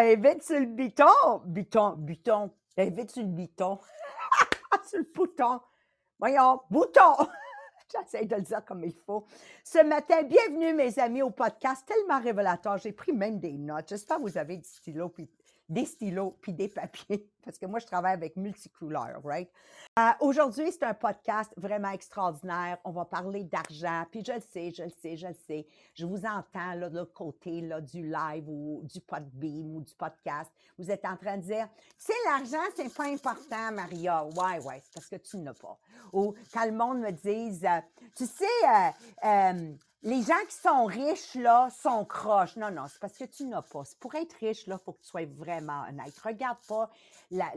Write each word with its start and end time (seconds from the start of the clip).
Elle 0.00 0.42
sur 0.42 0.60
le 0.60 0.66
biton. 0.66 1.42
Biton, 1.44 1.96
biton. 1.98 2.52
Elle 2.76 3.10
sur 3.10 3.22
le 3.22 3.28
biton. 3.28 3.80
sur 4.88 4.98
le 4.98 5.12
bouton. 5.12 5.60
Voyons, 6.20 6.60
bouton. 6.70 7.16
J'essaie 7.92 8.24
de 8.24 8.36
le 8.36 8.42
dire 8.42 8.64
comme 8.64 8.84
il 8.84 8.94
faut. 8.94 9.26
Ce 9.64 9.82
matin, 9.82 10.22
bienvenue 10.22 10.72
mes 10.72 10.96
amis 11.00 11.22
au 11.22 11.30
podcast 11.30 11.84
tellement 11.84 12.20
révélateur. 12.20 12.78
J'ai 12.78 12.92
pris 12.92 13.12
même 13.12 13.40
des 13.40 13.58
notes. 13.58 13.88
J'espère 13.88 14.18
que 14.18 14.22
vous 14.22 14.38
avez 14.38 14.58
du 14.58 14.68
stylo 14.68 15.08
puis 15.08 15.28
des 15.68 15.84
stylos 15.84 16.36
puis 16.40 16.52
des 16.52 16.68
papiers, 16.68 17.28
parce 17.44 17.58
que 17.58 17.66
moi, 17.66 17.78
je 17.78 17.86
travaille 17.86 18.14
avec 18.14 18.36
multicouleurs, 18.36 19.20
right? 19.24 19.50
Euh, 19.98 20.10
aujourd'hui, 20.20 20.70
c'est 20.72 20.84
un 20.84 20.94
podcast 20.94 21.52
vraiment 21.56 21.90
extraordinaire. 21.90 22.78
On 22.84 22.90
va 22.90 23.04
parler 23.04 23.44
d'argent, 23.44 24.04
puis 24.10 24.24
je 24.24 24.32
le 24.32 24.40
sais, 24.40 24.70
je 24.70 24.84
le 24.84 24.90
sais, 24.90 25.16
je 25.16 25.26
le 25.26 25.34
sais. 25.46 25.66
Je 25.94 26.06
vous 26.06 26.24
entends 26.24 26.74
là, 26.74 26.88
de 26.88 26.96
l'autre 26.96 27.12
côté 27.12 27.60
là, 27.60 27.80
du 27.80 28.08
live 28.08 28.48
ou 28.48 28.80
du 28.84 29.00
podbeam 29.00 29.76
ou 29.76 29.80
du 29.80 29.94
podcast. 29.94 30.50
Vous 30.78 30.90
êtes 30.90 31.04
en 31.04 31.16
train 31.16 31.36
de 31.36 31.42
dire, 31.42 31.68
tu 31.98 32.06
sais, 32.06 32.12
l'argent, 32.26 32.64
c'est 32.76 32.94
pas 32.94 33.06
important, 33.06 33.72
Maria. 33.72 34.24
Ouais, 34.24 34.64
ouais, 34.64 34.80
c'est 34.82 34.94
parce 34.94 35.08
que 35.08 35.16
tu 35.16 35.36
n'as 35.38 35.54
pas. 35.54 35.78
Ou 36.12 36.34
quand 36.52 36.64
le 36.64 36.72
monde 36.72 37.00
me 37.00 37.10
dise, 37.10 37.64
euh, 37.64 37.80
tu 38.16 38.26
sais, 38.26 38.44
euh, 38.64 38.90
euh 39.24 39.74
les 40.02 40.22
gens 40.22 40.38
qui 40.48 40.54
sont 40.54 40.84
riches, 40.84 41.34
là, 41.34 41.68
sont 41.70 42.04
croches. 42.04 42.56
Non, 42.56 42.70
non, 42.70 42.84
c'est 42.88 43.00
parce 43.00 43.16
que 43.16 43.24
tu 43.24 43.44
n'as 43.46 43.62
pas. 43.62 43.82
Pour 43.98 44.14
être 44.14 44.32
riche, 44.34 44.66
là, 44.68 44.78
il 44.80 44.84
faut 44.84 44.92
que 44.92 45.00
tu 45.00 45.08
sois 45.08 45.26
vraiment 45.26 45.82
honnête. 45.88 46.16
Regarde 46.22 46.58
pas 46.68 46.88
la, 47.32 47.50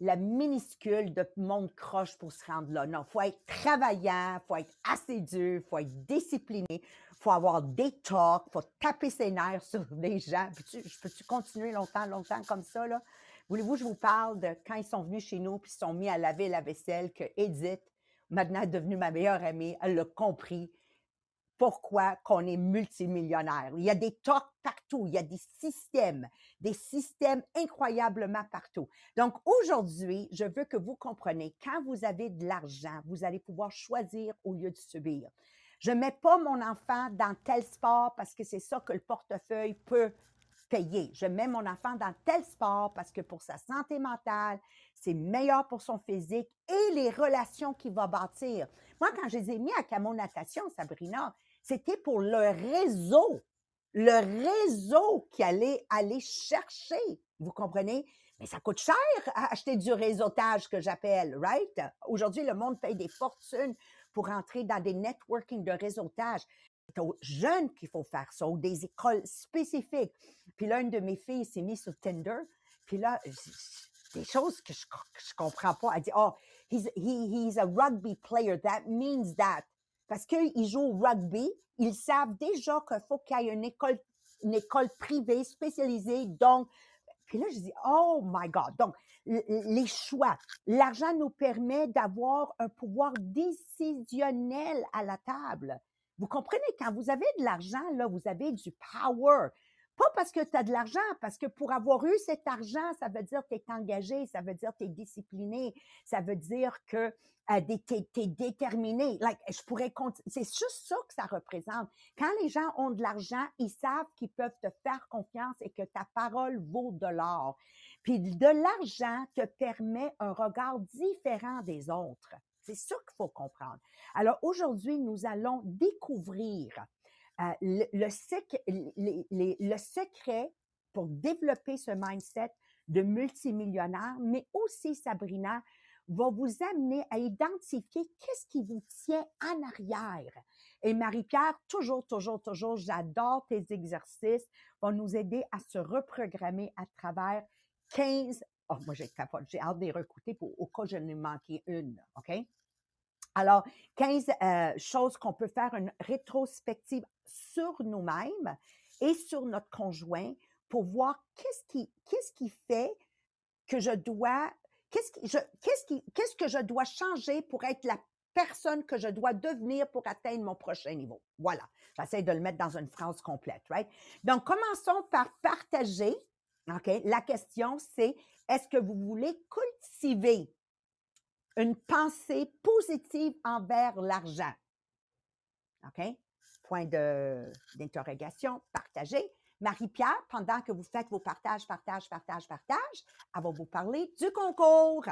la, 0.00 0.16
minuscule 0.16 1.14
de 1.14 1.28
monde 1.36 1.72
croche 1.76 2.18
pour 2.18 2.32
se 2.32 2.44
rendre 2.44 2.72
là. 2.72 2.86
Non, 2.86 3.04
il 3.08 3.12
faut 3.12 3.20
être 3.20 3.46
travaillant, 3.46 4.34
il 4.36 4.46
faut 4.48 4.56
être 4.56 4.74
assez 4.90 5.20
dur, 5.20 5.60
il 5.64 5.68
faut 5.68 5.78
être 5.78 6.04
discipliné, 6.06 6.66
il 6.70 7.16
faut 7.20 7.30
avoir 7.30 7.62
des 7.62 7.92
talks, 8.00 8.42
il 8.48 8.52
faut 8.52 8.68
taper 8.80 9.10
ses 9.10 9.30
nerfs 9.30 9.62
sur 9.70 9.84
des 9.92 10.18
gens. 10.18 10.48
Peux-tu, 10.56 10.82
peux-tu 11.00 11.24
continuer 11.24 11.70
longtemps, 11.70 12.06
longtemps 12.06 12.42
comme 12.42 12.64
ça, 12.64 12.86
là? 12.86 13.00
Voulez-vous 13.48 13.74
que 13.74 13.78
je 13.78 13.84
vous 13.84 13.94
parle 13.94 14.40
de 14.40 14.56
quand 14.66 14.74
ils 14.74 14.84
sont 14.84 15.02
venus 15.02 15.24
chez 15.24 15.38
nous 15.38 15.58
puis 15.58 15.70
ils 15.70 15.78
sont 15.78 15.92
mis 15.92 16.08
à 16.08 16.18
laver 16.18 16.48
la 16.48 16.62
vaisselle 16.62 17.12
que 17.12 17.24
Edith, 17.36 17.92
maintenant 18.30 18.66
devenue 18.66 18.96
ma 18.96 19.10
meilleure 19.10 19.44
amie, 19.44 19.76
elle 19.82 19.94
l'a 19.94 20.04
compris 20.06 20.72
pourquoi 21.58 22.16
qu'on 22.24 22.46
est 22.46 22.56
multimillionnaire. 22.56 23.72
Il 23.76 23.84
y 23.84 23.90
a 23.90 23.94
des 23.94 24.16
talks 24.16 24.44
partout, 24.62 25.06
il 25.06 25.14
y 25.14 25.18
a 25.18 25.22
des 25.22 25.40
systèmes, 25.60 26.28
des 26.60 26.72
systèmes 26.72 27.42
incroyablement 27.54 28.44
partout. 28.50 28.88
Donc 29.16 29.34
aujourd'hui, 29.44 30.28
je 30.32 30.44
veux 30.44 30.64
que 30.64 30.76
vous 30.76 30.96
compreniez, 30.96 31.54
quand 31.62 31.82
vous 31.84 32.04
avez 32.04 32.30
de 32.30 32.46
l'argent, 32.46 33.00
vous 33.06 33.24
allez 33.24 33.40
pouvoir 33.40 33.70
choisir 33.70 34.34
au 34.44 34.54
lieu 34.54 34.70
de 34.70 34.76
subir. 34.76 35.30
Je 35.78 35.90
ne 35.90 36.00
mets 36.00 36.18
pas 36.22 36.38
mon 36.38 36.62
enfant 36.62 37.10
dans 37.10 37.34
tel 37.44 37.62
sport 37.62 38.14
parce 38.14 38.34
que 38.34 38.44
c'est 38.44 38.60
ça 38.60 38.80
que 38.80 38.92
le 38.92 39.00
portefeuille 39.00 39.74
peut 39.74 40.12
payer. 40.68 41.10
Je 41.12 41.26
mets 41.26 41.46
mon 41.46 41.66
enfant 41.66 41.94
dans 41.96 42.14
tel 42.24 42.44
sport 42.44 42.92
parce 42.94 43.12
que 43.12 43.20
pour 43.20 43.42
sa 43.42 43.58
santé 43.58 43.98
mentale, 43.98 44.58
c'est 44.94 45.14
meilleur 45.14 45.66
pour 45.68 45.82
son 45.82 45.98
physique 45.98 46.48
et 46.68 46.94
les 46.94 47.10
relations 47.10 47.74
qu'il 47.74 47.92
va 47.92 48.06
bâtir. 48.06 48.66
Moi, 49.00 49.10
quand 49.14 49.28
je 49.28 49.38
les 49.38 49.50
ai 49.50 49.58
mis 49.58 49.72
à 49.78 49.82
Camo 49.82 50.14
Natation, 50.14 50.62
Sabrina, 50.70 51.34
c'était 51.64 51.96
pour 51.96 52.20
le 52.20 52.50
réseau. 52.50 53.40
Le 53.94 54.66
réseau 54.66 55.28
qui 55.32 55.42
allait 55.42 55.84
aller 55.88 56.20
chercher. 56.20 57.00
Vous 57.40 57.52
comprenez? 57.52 58.04
Mais 58.38 58.46
ça 58.46 58.60
coûte 58.60 58.80
cher 58.80 58.94
à 59.34 59.52
acheter 59.52 59.76
du 59.76 59.92
réseautage 59.92 60.68
que 60.68 60.80
j'appelle, 60.80 61.36
right? 61.36 61.80
Aujourd'hui, 62.06 62.44
le 62.44 62.54
monde 62.54 62.80
paye 62.80 62.96
des 62.96 63.08
fortunes 63.08 63.74
pour 64.12 64.28
entrer 64.28 64.64
dans 64.64 64.80
des 64.80 64.92
networking 64.92 65.64
de 65.64 65.72
réseautage. 65.72 66.42
C'est 66.86 66.98
aux 66.98 67.16
jeunes 67.22 67.72
qu'il 67.72 67.88
faut 67.88 68.02
faire 68.02 68.30
ça, 68.30 68.46
ou 68.46 68.58
des 68.58 68.84
écoles 68.84 69.22
spécifiques. 69.24 70.12
Puis 70.56 70.66
là, 70.66 70.80
une 70.80 70.90
de 70.90 71.00
mes 71.00 71.16
filles 71.16 71.46
s'est 71.46 71.62
mise 71.62 71.82
sur 71.82 71.98
Tinder. 72.00 72.40
Puis 72.84 72.98
là, 72.98 73.20
des 74.14 74.24
choses 74.24 74.60
que 74.60 74.74
je, 74.74 74.84
ne 74.84 75.36
comprends 75.36 75.74
pas. 75.74 75.92
Elle 75.96 76.02
dit, 76.02 76.10
oh, 76.14 76.32
he's, 76.70 76.90
he's 76.96 77.56
a 77.56 77.64
rugby 77.64 78.16
player. 78.16 78.58
That 78.60 78.82
means 78.86 79.34
that 79.36 79.64
parce 80.08 80.26
qu'ils 80.26 80.66
jouent 80.66 80.80
au 80.80 80.98
rugby, 80.98 81.50
ils 81.78 81.94
savent 81.94 82.36
déjà 82.38 82.82
qu'il 82.86 83.00
faut 83.08 83.18
qu'il 83.18 83.40
y 83.40 83.48
ait 83.48 83.52
une 83.52 83.64
école, 83.64 83.98
une 84.42 84.54
école 84.54 84.88
privée 84.98 85.44
spécialisée. 85.44 86.26
Donc, 86.26 86.68
puis 87.26 87.38
là, 87.38 87.46
je 87.52 87.58
dis, 87.58 87.72
oh 87.84 88.20
my 88.24 88.48
God. 88.48 88.74
Donc, 88.78 88.94
les 89.26 89.86
choix. 89.86 90.36
L'argent 90.66 91.14
nous 91.14 91.30
permet 91.30 91.88
d'avoir 91.88 92.54
un 92.58 92.68
pouvoir 92.68 93.12
décisionnel 93.18 94.84
à 94.92 95.02
la 95.02 95.18
table. 95.18 95.80
Vous 96.18 96.26
comprenez, 96.26 96.62
quand 96.78 96.92
vous 96.92 97.10
avez 97.10 97.26
de 97.38 97.44
l'argent, 97.44 97.90
là, 97.94 98.06
vous 98.06 98.20
avez 98.26 98.52
du 98.52 98.72
power. 98.92 99.48
Pas 99.96 100.10
parce 100.14 100.32
que 100.32 100.42
tu 100.44 100.56
as 100.56 100.62
de 100.62 100.72
l'argent, 100.72 101.00
parce 101.20 101.38
que 101.38 101.46
pour 101.46 101.72
avoir 101.72 102.04
eu 102.04 102.18
cet 102.26 102.46
argent, 102.46 102.92
ça 102.98 103.08
veut 103.08 103.22
dire 103.22 103.42
que 103.42 103.54
tu 103.54 103.56
es 103.56 103.64
engagé, 103.68 104.26
ça 104.26 104.40
veut 104.40 104.54
dire 104.54 104.72
que 104.72 104.78
tu 104.78 104.84
es 104.84 104.88
discipliné, 104.88 105.74
ça 106.04 106.20
veut 106.20 106.36
dire 106.36 106.76
que 106.86 107.12
euh, 107.50 107.60
tu 107.86 108.20
es, 108.20 108.26
déterminé. 108.26 109.18
Like, 109.20 109.38
je 109.48 109.62
pourrais 109.62 109.92
C'est 110.26 110.44
juste 110.44 110.86
ça 110.86 110.96
que 111.06 111.14
ça 111.14 111.24
représente. 111.24 111.90
Quand 112.16 112.30
les 112.42 112.48
gens 112.48 112.72
ont 112.78 112.90
de 112.90 113.02
l'argent, 113.02 113.46
ils 113.58 113.70
savent 113.70 114.06
qu'ils 114.16 114.30
peuvent 114.30 114.56
te 114.62 114.68
faire 114.82 115.06
confiance 115.08 115.56
et 115.60 115.70
que 115.70 115.82
ta 115.82 116.08
parole 116.14 116.58
vaut 116.70 116.92
de 116.92 117.06
l'or. 117.06 117.58
Puis 118.02 118.18
de 118.18 118.46
l'argent 118.46 119.24
te 119.34 119.44
permet 119.44 120.14
un 120.20 120.32
regard 120.32 120.80
différent 120.80 121.60
des 121.62 121.90
autres. 121.90 122.34
C'est 122.60 122.74
ça 122.74 122.96
qu'il 123.06 123.16
faut 123.16 123.28
comprendre. 123.28 123.80
Alors 124.14 124.38
aujourd'hui, 124.40 124.98
nous 124.98 125.26
allons 125.26 125.60
découvrir 125.64 126.86
euh, 127.40 127.52
le, 127.60 128.08
secret 129.78 130.52
pour 130.92 131.06
développer 131.06 131.76
ce 131.76 131.90
mindset 131.90 132.52
de 132.88 133.02
multimillionnaire, 133.02 134.16
mais 134.20 134.46
aussi, 134.52 134.94
Sabrina, 134.94 135.62
va 136.08 136.28
vous 136.30 136.52
amener 136.70 137.02
à 137.10 137.18
identifier 137.18 138.06
qu'est-ce 138.20 138.46
qui 138.46 138.62
vous 138.62 138.82
tient 138.88 139.26
en 139.42 139.62
arrière. 139.62 140.32
Et 140.82 140.92
Marie-Pierre, 140.92 141.58
toujours, 141.66 142.06
toujours, 142.06 142.42
toujours, 142.42 142.76
j'adore 142.76 143.46
tes 143.48 143.64
exercices, 143.70 144.46
va 144.82 144.92
nous 144.92 145.16
aider 145.16 145.42
à 145.50 145.58
se 145.60 145.78
reprogrammer 145.78 146.72
à 146.76 146.84
travers 146.98 147.42
15, 147.88 148.44
oh, 148.68 148.76
moi 148.84 148.94
j'ai 148.94 149.10
hâte 149.60 149.78
de 149.78 149.84
les 149.84 149.90
recouter 149.92 150.36
au 150.40 150.66
cas 150.66 150.82
où 150.82 150.86
je 150.86 150.96
n'ai 150.96 151.14
manqué 151.14 151.62
une, 151.66 152.00
OK? 152.16 152.30
Alors, 153.34 153.64
15 153.96 154.26
euh, 154.42 154.72
choses 154.76 155.16
qu'on 155.16 155.32
peut 155.32 155.48
faire 155.48 155.74
une 155.74 155.92
rétrospective 156.00 157.04
sur 157.24 157.74
nous-mêmes 157.82 158.56
et 159.00 159.14
sur 159.14 159.42
notre 159.42 159.68
conjoint 159.70 160.32
pour 160.68 160.84
voir 160.84 161.22
qu'est-ce 161.34 162.32
qui, 162.32 162.48
fait 162.68 162.92
que 163.66 163.80
je 163.80 163.90
dois, 163.90 164.50
qu'est-ce 164.90 166.36
que 166.36 166.48
je 166.48 166.62
dois 166.62 166.84
changer 166.84 167.42
pour 167.42 167.64
être 167.64 167.84
la 167.84 167.98
personne 168.32 168.84
que 168.84 168.98
je 168.98 169.08
dois 169.08 169.32
devenir 169.32 169.88
pour 169.90 170.06
atteindre 170.06 170.44
mon 170.44 170.54
prochain 170.54 170.94
niveau? 170.94 171.20
Voilà. 171.38 171.62
J'essaie 171.96 172.22
de 172.22 172.32
le 172.32 172.40
mettre 172.40 172.58
dans 172.58 172.76
une 172.76 172.88
phrase 172.88 173.20
complète, 173.20 173.62
right? 173.70 173.88
Donc, 174.24 174.44
commençons 174.44 175.04
par 175.10 175.28
partager. 175.42 176.14
OK? 176.68 176.90
La 177.04 177.20
question, 177.20 177.78
c'est 177.94 178.16
est-ce 178.48 178.68
que 178.68 178.78
vous 178.78 178.94
voulez 178.94 179.38
cultiver 179.50 180.52
une 181.56 181.76
pensée 181.76 182.52
positive 182.62 183.34
envers 183.44 184.00
l'argent. 184.00 184.52
OK? 185.86 186.04
Point 186.62 186.86
d'interrogation, 186.86 188.62
partagez. 188.72 189.30
Marie-Pierre, 189.60 190.24
pendant 190.28 190.60
que 190.62 190.72
vous 190.72 190.82
faites 190.82 191.08
vos 191.10 191.20
partages, 191.20 191.66
partages, 191.66 192.08
partages, 192.08 192.48
partages, 192.48 193.04
elle 193.34 193.42
va 193.42 193.50
vous 193.50 193.66
parler 193.66 194.12
du 194.18 194.30
concours. 194.32 195.06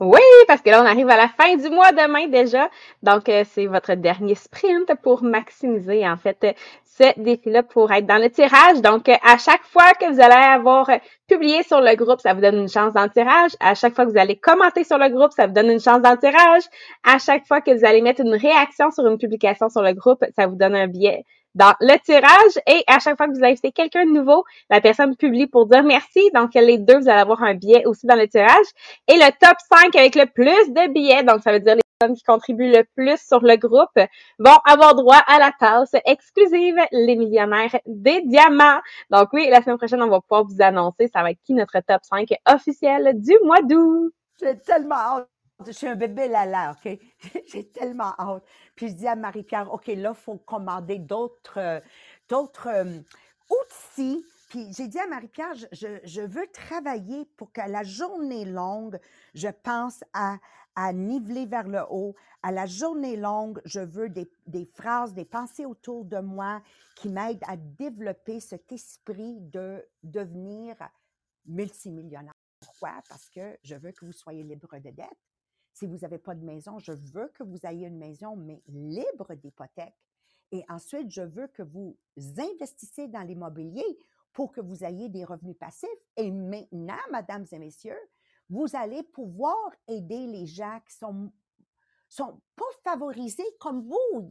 Oui, 0.00 0.20
parce 0.48 0.60
que 0.62 0.70
là, 0.70 0.82
on 0.82 0.86
arrive 0.86 1.08
à 1.10 1.16
la 1.16 1.28
fin 1.28 1.54
du 1.56 1.70
mois 1.70 1.92
demain 1.92 2.26
déjà. 2.26 2.68
Donc, 3.04 3.28
euh, 3.28 3.44
c'est 3.48 3.66
votre 3.66 3.94
dernier 3.94 4.34
sprint 4.34 4.92
pour 5.00 5.22
maximiser, 5.22 6.08
en 6.08 6.16
fait, 6.16 6.56
ce 6.84 7.20
défi-là 7.20 7.62
pour 7.62 7.92
être 7.92 8.06
dans 8.06 8.20
le 8.20 8.28
tirage. 8.28 8.82
Donc, 8.82 9.08
euh, 9.08 9.14
à 9.22 9.38
chaque 9.38 9.62
fois 9.62 9.92
que 10.00 10.12
vous 10.12 10.20
allez 10.20 10.34
avoir 10.34 10.90
publié 11.28 11.62
sur 11.62 11.80
le 11.80 11.94
groupe, 11.94 12.20
ça 12.20 12.34
vous 12.34 12.40
donne 12.40 12.56
une 12.56 12.68
chance 12.68 12.92
dans 12.94 13.08
tirage. 13.08 13.52
À 13.60 13.76
chaque 13.76 13.94
fois 13.94 14.04
que 14.04 14.10
vous 14.10 14.18
allez 14.18 14.36
commenter 14.36 14.82
sur 14.82 14.98
le 14.98 15.08
groupe, 15.08 15.30
ça 15.36 15.46
vous 15.46 15.52
donne 15.52 15.70
une 15.70 15.80
chance 15.80 16.02
dans 16.02 16.16
tirage. 16.16 16.64
À 17.04 17.18
chaque 17.18 17.46
fois 17.46 17.60
que 17.60 17.70
vous 17.70 17.84
allez 17.84 18.02
mettre 18.02 18.22
une 18.22 18.34
réaction 18.34 18.90
sur 18.90 19.06
une 19.06 19.18
publication 19.18 19.68
sur 19.68 19.82
le 19.82 19.92
groupe, 19.92 20.24
ça 20.34 20.48
vous 20.48 20.56
donne 20.56 20.74
un 20.74 20.88
billet 20.88 21.24
dans 21.54 21.74
le 21.80 21.98
tirage. 22.00 22.62
Et 22.66 22.82
à 22.86 22.98
chaque 22.98 23.16
fois 23.16 23.28
que 23.28 23.32
vous 23.32 23.44
invitez 23.44 23.72
quelqu'un 23.72 24.06
de 24.06 24.10
nouveau, 24.10 24.44
la 24.70 24.80
personne 24.80 25.16
publie 25.16 25.46
pour 25.46 25.66
dire 25.66 25.82
merci. 25.82 26.30
Donc, 26.34 26.54
les 26.54 26.78
deux, 26.78 26.98
vous 26.98 27.08
allez 27.08 27.20
avoir 27.20 27.42
un 27.42 27.54
billet 27.54 27.84
aussi 27.86 28.06
dans 28.06 28.16
le 28.16 28.28
tirage. 28.28 28.66
Et 29.08 29.14
le 29.14 29.30
top 29.40 29.56
5 29.72 29.94
avec 29.96 30.14
le 30.14 30.26
plus 30.26 30.72
de 30.72 30.92
billets, 30.92 31.22
donc 31.24 31.42
ça 31.42 31.52
veut 31.52 31.60
dire 31.60 31.76
les 31.76 31.82
personnes 31.98 32.16
qui 32.16 32.24
contribuent 32.24 32.72
le 32.72 32.84
plus 32.96 33.18
sur 33.20 33.40
le 33.40 33.56
groupe, 33.56 34.08
vont 34.38 34.58
avoir 34.64 34.94
droit 34.94 35.22
à 35.26 35.38
la 35.38 35.52
tasse 35.58 35.94
exclusive, 36.04 36.76
les 36.92 37.16
millionnaires 37.16 37.78
des 37.86 38.22
diamants. 38.22 38.80
Donc 39.10 39.28
oui, 39.32 39.48
la 39.50 39.62
semaine 39.62 39.78
prochaine, 39.78 40.02
on 40.02 40.08
va 40.08 40.20
pouvoir 40.20 40.44
vous 40.44 40.60
annoncer 40.60 41.08
ça 41.12 41.22
va 41.22 41.30
être 41.30 41.42
qui 41.44 41.54
notre 41.54 41.78
top 41.80 42.02
5 42.02 42.28
officiel 42.48 43.12
du 43.16 43.34
mois 43.44 43.62
d'août. 43.62 44.12
J'ai 44.40 44.58
tellement. 44.58 45.24
Je 45.66 45.72
suis 45.72 45.86
un 45.86 45.94
bébé 45.94 46.28
là, 46.28 46.72
OK? 46.72 46.98
J'ai 47.46 47.68
tellement 47.68 48.14
hâte. 48.18 48.44
Puis 48.74 48.88
je 48.88 48.94
dis 48.94 49.06
à 49.06 49.14
Marie-Pierre, 49.14 49.72
OK, 49.72 49.86
là, 49.88 50.12
il 50.16 50.20
faut 50.20 50.38
commander 50.38 50.98
d'autres, 50.98 51.58
euh, 51.58 51.80
euh, 52.32 53.00
outils. 53.50 54.24
puis 54.48 54.66
j'ai 54.72 54.88
dit 54.88 54.98
à 54.98 55.06
Marie-Pierre, 55.06 55.54
je, 55.54 55.98
je, 56.04 56.22
veux 56.22 56.46
travailler 56.48 57.26
pour 57.36 57.52
que 57.52 57.60
la 57.60 57.82
journée 57.84 58.44
longue, 58.44 58.98
je 59.34 59.48
pense 59.48 60.02
à, 60.12 60.38
à 60.74 60.92
niveler 60.92 61.46
vers 61.46 61.68
le 61.68 61.82
haut. 61.90 62.14
À 62.42 62.50
la 62.50 62.66
journée 62.66 63.16
longue, 63.16 63.60
je 63.64 63.80
veux 63.80 64.08
des, 64.08 64.28
des 64.46 64.64
phrases, 64.64 65.14
des 65.14 65.24
pensées 65.24 65.66
autour 65.66 66.04
de 66.04 66.18
moi 66.18 66.62
qui 66.96 67.08
m'aident 67.08 67.44
à 67.46 67.56
développer 67.56 68.40
cet 68.40 68.72
esprit 68.72 69.40
de 69.40 69.86
devenir 70.02 70.76
multimillionnaire. 71.46 72.32
Pourquoi? 72.60 72.94
Parce 73.08 73.28
que 73.28 73.58
je 73.62 73.74
veux 73.74 73.92
que 73.92 74.04
vous 74.04 74.12
soyez 74.12 74.42
libre 74.42 74.78
de 74.78 74.90
dette. 74.90 75.31
Si 75.72 75.86
vous 75.86 75.98
n'avez 75.98 76.18
pas 76.18 76.34
de 76.34 76.44
maison, 76.44 76.78
je 76.78 76.92
veux 76.92 77.28
que 77.34 77.42
vous 77.42 77.58
ayez 77.64 77.86
une 77.86 77.98
maison, 77.98 78.36
mais 78.36 78.62
libre 78.68 79.34
d'hypothèque. 79.34 79.96
Et 80.50 80.64
ensuite, 80.68 81.10
je 81.10 81.22
veux 81.22 81.48
que 81.48 81.62
vous 81.62 81.96
investissez 82.16 83.08
dans 83.08 83.22
l'immobilier 83.22 83.84
pour 84.32 84.52
que 84.52 84.60
vous 84.60 84.84
ayez 84.84 85.08
des 85.08 85.24
revenus 85.24 85.56
passifs. 85.58 85.88
Et 86.16 86.30
maintenant, 86.30 86.94
mesdames 87.10 87.46
et 87.50 87.58
messieurs, 87.58 87.98
vous 88.50 88.66
allez 88.74 89.02
pouvoir 89.02 89.72
aider 89.88 90.26
les 90.26 90.46
gens 90.46 90.78
qui 90.86 90.96
sont 90.96 91.32
sont 92.08 92.42
pas 92.56 92.64
favorisés 92.84 93.56
comme 93.58 93.88
vous. 93.88 94.30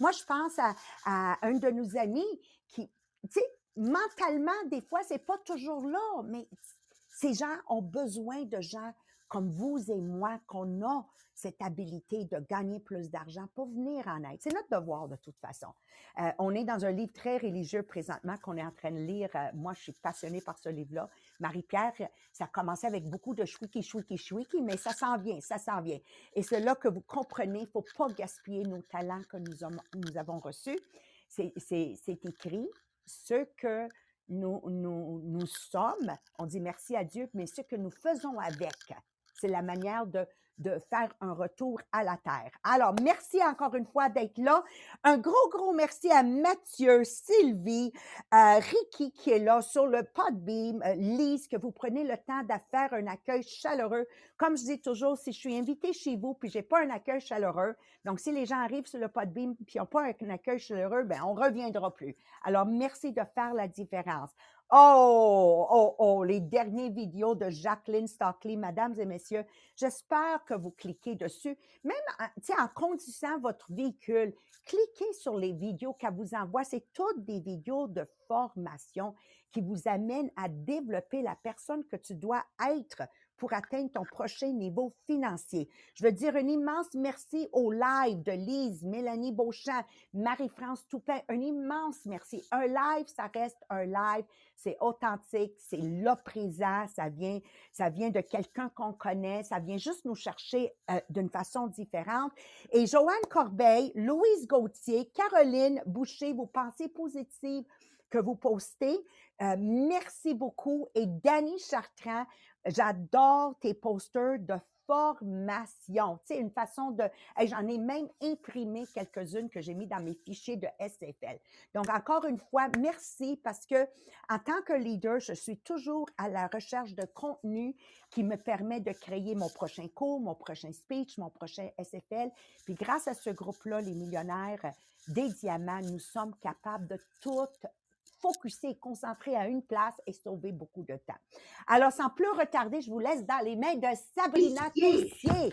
moi, 0.00 0.12
je 0.12 0.24
pense 0.24 0.58
à, 0.58 0.74
à, 1.06 1.38
un 1.46 1.54
de 1.54 1.70
nos 1.70 1.96
amis 1.96 2.26
qui, 2.68 2.90
tu 3.32 3.40
mentalement, 3.74 4.52
des 4.66 4.82
fois, 4.82 5.00
c'est 5.04 5.24
pas 5.24 5.38
toujours 5.38 5.86
là, 5.86 6.22
mais 6.24 6.46
ces 7.08 7.32
gens 7.32 7.56
ont 7.68 7.80
besoin 7.80 8.44
de 8.44 8.60
gens 8.60 8.92
comme 9.30 9.48
vous 9.48 9.78
et 9.90 10.00
moi, 10.00 10.38
qu'on 10.46 10.82
a 10.84 11.06
cette 11.32 11.62
habilité 11.62 12.24
de 12.24 12.38
gagner 12.50 12.80
plus 12.80 13.10
d'argent 13.10 13.46
pour 13.54 13.68
venir 13.68 14.06
en 14.08 14.22
aide. 14.24 14.38
C'est 14.40 14.52
notre 14.52 14.68
devoir 14.78 15.08
de 15.08 15.16
toute 15.16 15.38
façon. 15.38 15.68
Euh, 16.18 16.30
on 16.38 16.54
est 16.54 16.64
dans 16.64 16.84
un 16.84 16.90
livre 16.90 17.12
très 17.12 17.38
religieux 17.38 17.82
présentement 17.82 18.36
qu'on 18.42 18.56
est 18.56 18.64
en 18.64 18.72
train 18.72 18.90
de 18.90 18.98
lire. 18.98 19.30
Euh, 19.34 19.46
moi, 19.54 19.72
je 19.72 19.82
suis 19.82 19.92
passionnée 19.92 20.42
par 20.42 20.58
ce 20.58 20.68
livre-là. 20.68 21.08
Marie-Pierre, 21.38 21.94
ça 22.32 22.44
a 22.44 22.48
commencé 22.48 22.86
avec 22.86 23.08
beaucoup 23.08 23.34
de 23.34 23.44
chouiki, 23.44 23.82
chouiki, 23.82 24.18
chouiki, 24.18 24.60
mais 24.60 24.76
ça 24.76 24.92
s'en 24.92 25.16
vient, 25.16 25.40
ça 25.40 25.58
s'en 25.58 25.80
vient. 25.80 26.00
Et 26.34 26.42
c'est 26.42 26.60
là 26.60 26.74
que 26.74 26.88
vous 26.88 27.00
comprenez, 27.00 27.66
faut 27.66 27.86
pas 27.96 28.08
gaspiller 28.08 28.64
nos 28.64 28.82
talents 28.82 29.22
que 29.30 29.38
nous, 29.38 29.54
nous 29.94 30.18
avons 30.18 30.40
reçus. 30.40 30.78
C'est 31.28 31.54
écrit, 32.08 32.68
ce 33.06 33.44
que 33.56 33.88
nous 34.28 35.46
sommes, 35.46 36.16
on 36.38 36.46
dit 36.46 36.60
merci 36.60 36.96
à 36.96 37.04
Dieu, 37.04 37.28
mais 37.34 37.46
ce 37.46 37.62
que 37.62 37.76
nous 37.76 37.90
faisons 37.90 38.38
avec, 38.38 38.94
c'est 39.40 39.48
la 39.48 39.62
manière 39.62 40.06
de, 40.06 40.26
faire 40.90 41.10
un 41.22 41.32
retour 41.32 41.80
à 41.90 42.04
la 42.04 42.18
terre. 42.18 42.50
Alors, 42.64 42.94
merci 43.02 43.42
encore 43.42 43.74
une 43.74 43.86
fois 43.86 44.10
d'être 44.10 44.36
là. 44.36 44.62
Un 45.04 45.16
gros, 45.16 45.48
gros 45.50 45.72
merci 45.72 46.10
à 46.10 46.22
Mathieu, 46.22 47.02
Sylvie, 47.02 47.90
euh, 48.34 48.58
Ricky 48.58 49.10
qui 49.12 49.30
est 49.30 49.38
là 49.38 49.62
sur 49.62 49.86
le 49.86 50.02
Podbeam, 50.02 50.82
euh, 50.82 50.94
Lise, 50.96 51.48
que 51.48 51.56
vous 51.56 51.72
prenez 51.72 52.04
le 52.04 52.14
temps 52.18 52.42
de 52.42 52.52
faire 52.70 52.92
un 52.92 53.06
accueil 53.06 53.42
chaleureux. 53.42 54.06
Comme 54.36 54.58
je 54.58 54.64
dis 54.64 54.82
toujours, 54.82 55.16
si 55.16 55.32
je 55.32 55.38
suis 55.38 55.56
invitée 55.56 55.94
chez 55.94 56.16
vous 56.16 56.34
puis 56.34 56.50
j'ai 56.50 56.62
pas 56.62 56.82
un 56.82 56.90
accueil 56.90 57.22
chaleureux, 57.22 57.74
donc 58.04 58.20
si 58.20 58.30
les 58.30 58.44
gens 58.44 58.60
arrivent 58.60 58.86
sur 58.86 58.98
le 58.98 59.08
Podbeam 59.08 59.56
puis 59.66 59.78
n'ont 59.78 59.86
pas 59.86 60.02
un 60.02 60.28
accueil 60.28 60.58
chaleureux, 60.58 61.04
ben 61.04 61.22
on 61.24 61.32
reviendra 61.32 61.94
plus. 61.94 62.14
Alors, 62.44 62.66
merci 62.66 63.12
de 63.12 63.22
faire 63.34 63.54
la 63.54 63.66
différence. 63.66 64.30
Oh, 64.72 65.66
oh, 65.68 65.96
oh, 65.98 66.22
les 66.22 66.38
dernières 66.38 66.92
vidéos 66.92 67.34
de 67.34 67.50
Jacqueline 67.50 68.06
Stockley, 68.06 68.54
mesdames 68.54 68.94
et 69.00 69.04
messieurs. 69.04 69.44
J'espère 69.74 70.44
que 70.44 70.54
vous 70.54 70.70
cliquez 70.70 71.16
dessus. 71.16 71.58
Même 71.82 71.96
en 72.56 72.68
conduisant 72.68 73.40
votre 73.40 73.66
véhicule, 73.72 74.32
cliquez 74.64 75.12
sur 75.14 75.36
les 75.36 75.52
vidéos 75.52 75.94
qu'elle 75.94 76.14
vous 76.14 76.36
envoie. 76.36 76.62
C'est 76.62 76.86
toutes 76.92 77.24
des 77.24 77.40
vidéos 77.40 77.88
de 77.88 78.06
formation 78.28 79.12
qui 79.50 79.60
vous 79.60 79.88
amènent 79.88 80.30
à 80.36 80.48
développer 80.48 81.20
la 81.22 81.34
personne 81.34 81.84
que 81.86 81.96
tu 81.96 82.14
dois 82.14 82.44
être 82.68 83.02
pour 83.40 83.54
atteindre 83.54 83.90
ton 83.90 84.04
prochain 84.04 84.52
niveau 84.52 84.92
financier. 85.06 85.68
Je 85.94 86.04
veux 86.04 86.12
dire 86.12 86.36
un 86.36 86.46
immense 86.46 86.88
merci 86.94 87.48
au 87.52 87.72
live 87.72 88.22
de 88.22 88.32
Lise, 88.32 88.84
Mélanie 88.84 89.32
Beauchamp, 89.32 89.82
Marie-France 90.12 90.86
Toupin. 90.88 91.18
Un 91.28 91.40
immense 91.40 92.04
merci. 92.04 92.46
Un 92.52 92.66
live, 92.66 93.06
ça 93.06 93.30
reste 93.34 93.56
un 93.70 93.86
live. 93.86 94.24
C'est 94.56 94.76
authentique, 94.80 95.54
c'est 95.56 95.80
là 95.80 96.16
présent, 96.16 96.84
ça 96.94 97.08
vient, 97.08 97.40
ça 97.72 97.88
vient 97.88 98.10
de 98.10 98.20
quelqu'un 98.20 98.68
qu'on 98.68 98.92
connaît, 98.92 99.42
ça 99.42 99.58
vient 99.58 99.78
juste 99.78 100.04
nous 100.04 100.14
chercher 100.14 100.70
euh, 100.90 101.00
d'une 101.08 101.30
façon 101.30 101.66
différente. 101.68 102.30
Et 102.70 102.86
Joanne 102.86 103.26
Corbeil, 103.30 103.90
Louise 103.94 104.46
Gauthier, 104.46 105.06
Caroline 105.14 105.82
Boucher, 105.86 106.34
vos 106.34 106.44
pensées 106.44 106.88
positives 106.88 107.64
que 108.10 108.18
vous 108.18 108.34
postez. 108.34 108.98
Euh, 109.40 109.56
merci 109.58 110.34
beaucoup. 110.34 110.88
Et 110.94 111.06
Dani 111.06 111.58
Chartrand, 111.58 112.26
J'adore 112.66 113.58
tes 113.60 113.74
posters 113.74 114.38
de 114.38 114.54
formation. 114.86 116.18
Tu 116.26 116.34
sais, 116.34 116.40
une 116.40 116.50
façon 116.50 116.90
de. 116.90 117.04
J'en 117.46 117.66
ai 117.66 117.78
même 117.78 118.08
imprimé 118.20 118.84
quelques-unes 118.92 119.48
que 119.48 119.60
j'ai 119.60 119.72
mis 119.72 119.86
dans 119.86 120.00
mes 120.00 120.14
fichiers 120.14 120.56
de 120.56 120.66
SFL. 120.78 121.38
Donc, 121.74 121.88
encore 121.88 122.24
une 122.26 122.38
fois, 122.38 122.68
merci 122.78 123.40
parce 123.42 123.64
que 123.66 123.86
en 124.28 124.38
tant 124.38 124.60
que 124.66 124.72
leader, 124.72 125.20
je 125.20 125.32
suis 125.32 125.58
toujours 125.58 126.06
à 126.18 126.28
la 126.28 126.48
recherche 126.48 126.94
de 126.94 127.04
contenu 127.14 127.74
qui 128.10 128.24
me 128.24 128.36
permet 128.36 128.80
de 128.80 128.92
créer 128.92 129.34
mon 129.34 129.48
prochain 129.48 129.86
cours, 129.94 130.20
mon 130.20 130.34
prochain 130.34 130.72
speech, 130.72 131.16
mon 131.18 131.30
prochain 131.30 131.68
SFL. 131.78 132.30
Puis, 132.64 132.74
grâce 132.74 133.08
à 133.08 133.14
ce 133.14 133.30
groupe-là, 133.30 133.80
les 133.80 133.94
millionnaires 133.94 134.72
des 135.08 135.30
diamants, 135.30 135.80
nous 135.82 135.98
sommes 136.00 136.34
capables 136.42 136.88
de 136.88 136.98
tout 137.22 137.46
focuser, 138.20 138.76
concentrer 138.80 139.36
à 139.36 139.46
une 139.46 139.62
place 139.62 139.94
et 140.06 140.12
sauver 140.12 140.52
beaucoup 140.52 140.82
de 140.82 140.94
temps. 140.94 141.18
Alors, 141.66 141.92
sans 141.92 142.10
plus 142.10 142.28
retarder, 142.30 142.80
je 142.80 142.90
vous 142.90 142.98
laisse 142.98 143.24
dans 143.24 143.44
les 143.44 143.56
mains 143.56 143.74
de 143.74 143.88
Sabrina 144.16 144.70
Tessier. 144.74 145.52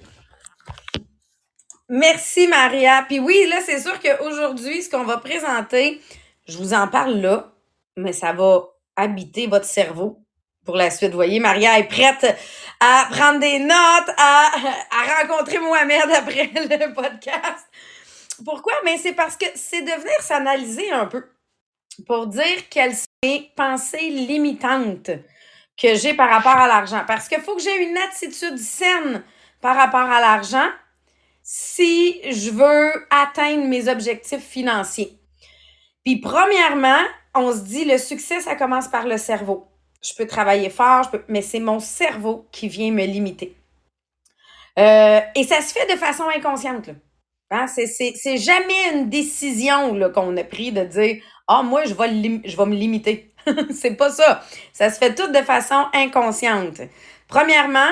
Merci, 1.90 2.48
Maria. 2.48 3.06
Puis 3.08 3.20
oui, 3.20 3.48
là, 3.50 3.58
c'est 3.66 3.80
sûr 3.80 3.98
qu'aujourd'hui, 4.00 4.82
ce 4.82 4.90
qu'on 4.90 5.06
va 5.06 5.18
présenter, 5.18 6.02
je 6.46 6.58
vous 6.58 6.74
en 6.74 6.88
parle 6.88 7.16
là, 7.16 7.54
mais 7.96 8.14
ça 8.14 8.34
va 8.34 8.68
habiter 8.96 9.48
votre 9.48 9.66
cerveau 9.66 10.22
pour 10.66 10.76
la 10.76 10.90
suite. 10.90 11.12
Vous 11.12 11.16
voyez, 11.16 11.40
Maria 11.40 11.80
est 11.80 11.88
prête 11.88 12.38
à 12.82 13.08
prendre 13.10 13.40
des 13.40 13.60
notes, 13.60 14.14
à, 14.18 14.50
à 14.92 15.22
rencontrer 15.22 15.60
Mohamed 15.60 16.12
après 16.16 16.48
le 16.54 16.94
podcast. 16.94 17.66
Pourquoi? 18.44 18.74
Mais 18.84 18.98
c'est 18.98 19.14
parce 19.14 19.38
que 19.38 19.46
c'est 19.56 19.82
de 19.82 19.92
venir 19.92 20.22
s'analyser 20.22 20.92
un 20.92 21.06
peu 21.06 21.24
pour 22.06 22.28
dire 22.28 22.70
quelles 22.70 22.96
sont 22.96 23.06
les 23.24 23.52
pensées 23.56 24.10
limitantes 24.10 25.12
que 25.78 25.96
j'ai 25.96 26.14
par 26.14 26.30
rapport 26.30 26.56
à 26.56 26.68
l'argent. 26.68 27.04
Parce 27.08 27.28
qu'il 27.28 27.40
faut 27.40 27.56
que 27.56 27.62
j'ai 27.62 27.84
une 27.84 27.98
attitude 27.98 28.58
saine 28.58 29.24
par 29.62 29.76
rapport 29.76 30.10
à 30.10 30.20
l'argent 30.20 30.70
si 31.44 32.20
je 32.30 32.52
veux 32.52 33.08
atteindre 33.10 33.66
mes 33.66 33.88
objectifs 33.88 34.44
financiers. 34.44 35.18
Puis 36.04 36.18
premièrement, 36.20 37.02
on 37.36 37.54
se 37.54 37.60
dit 37.60 37.86
le 37.86 37.98
succès, 37.98 38.42
ça 38.42 38.56
commence 38.56 38.88
par 38.88 39.08
le 39.08 39.18
cerveau. 39.18 39.68
Je 40.04 40.14
peux 40.16 40.28
travailler 40.28 40.70
fort, 40.70 41.10
mais 41.28 41.42
c'est 41.42 41.60
mon 41.60 41.80
cerveau 41.80 42.48
qui 42.52 42.68
vient 42.68 42.92
me 42.92 43.06
limiter. 43.06 43.56
Euh, 44.78 45.20
et 45.36 45.44
ça 45.44 45.62
se 45.62 45.74
fait 45.74 45.92
de 45.92 45.98
façon 45.98 46.26
inconsciente. 46.36 46.90
Hein? 47.50 47.66
C'est 47.68 48.38
jamais 48.38 48.94
une 48.94 49.10
décision 49.10 49.98
qu'on 50.12 50.36
a 50.38 50.44
pris 50.44 50.72
de 50.72 50.84
dire 50.84 51.24
ah, 51.48 51.64
moi, 51.64 51.86
je 51.86 51.94
vais, 51.94 52.10
me 52.66 52.76
limiter. 52.76 53.34
c'est 53.72 53.96
pas 53.96 54.10
ça. 54.10 54.44
Ça 54.74 54.90
se 54.90 54.98
fait 54.98 55.16
tout 55.16 55.32
de 55.32 55.42
façon 55.42 55.86
inconsciente. 55.94 56.82
Premièrement, 57.28 57.92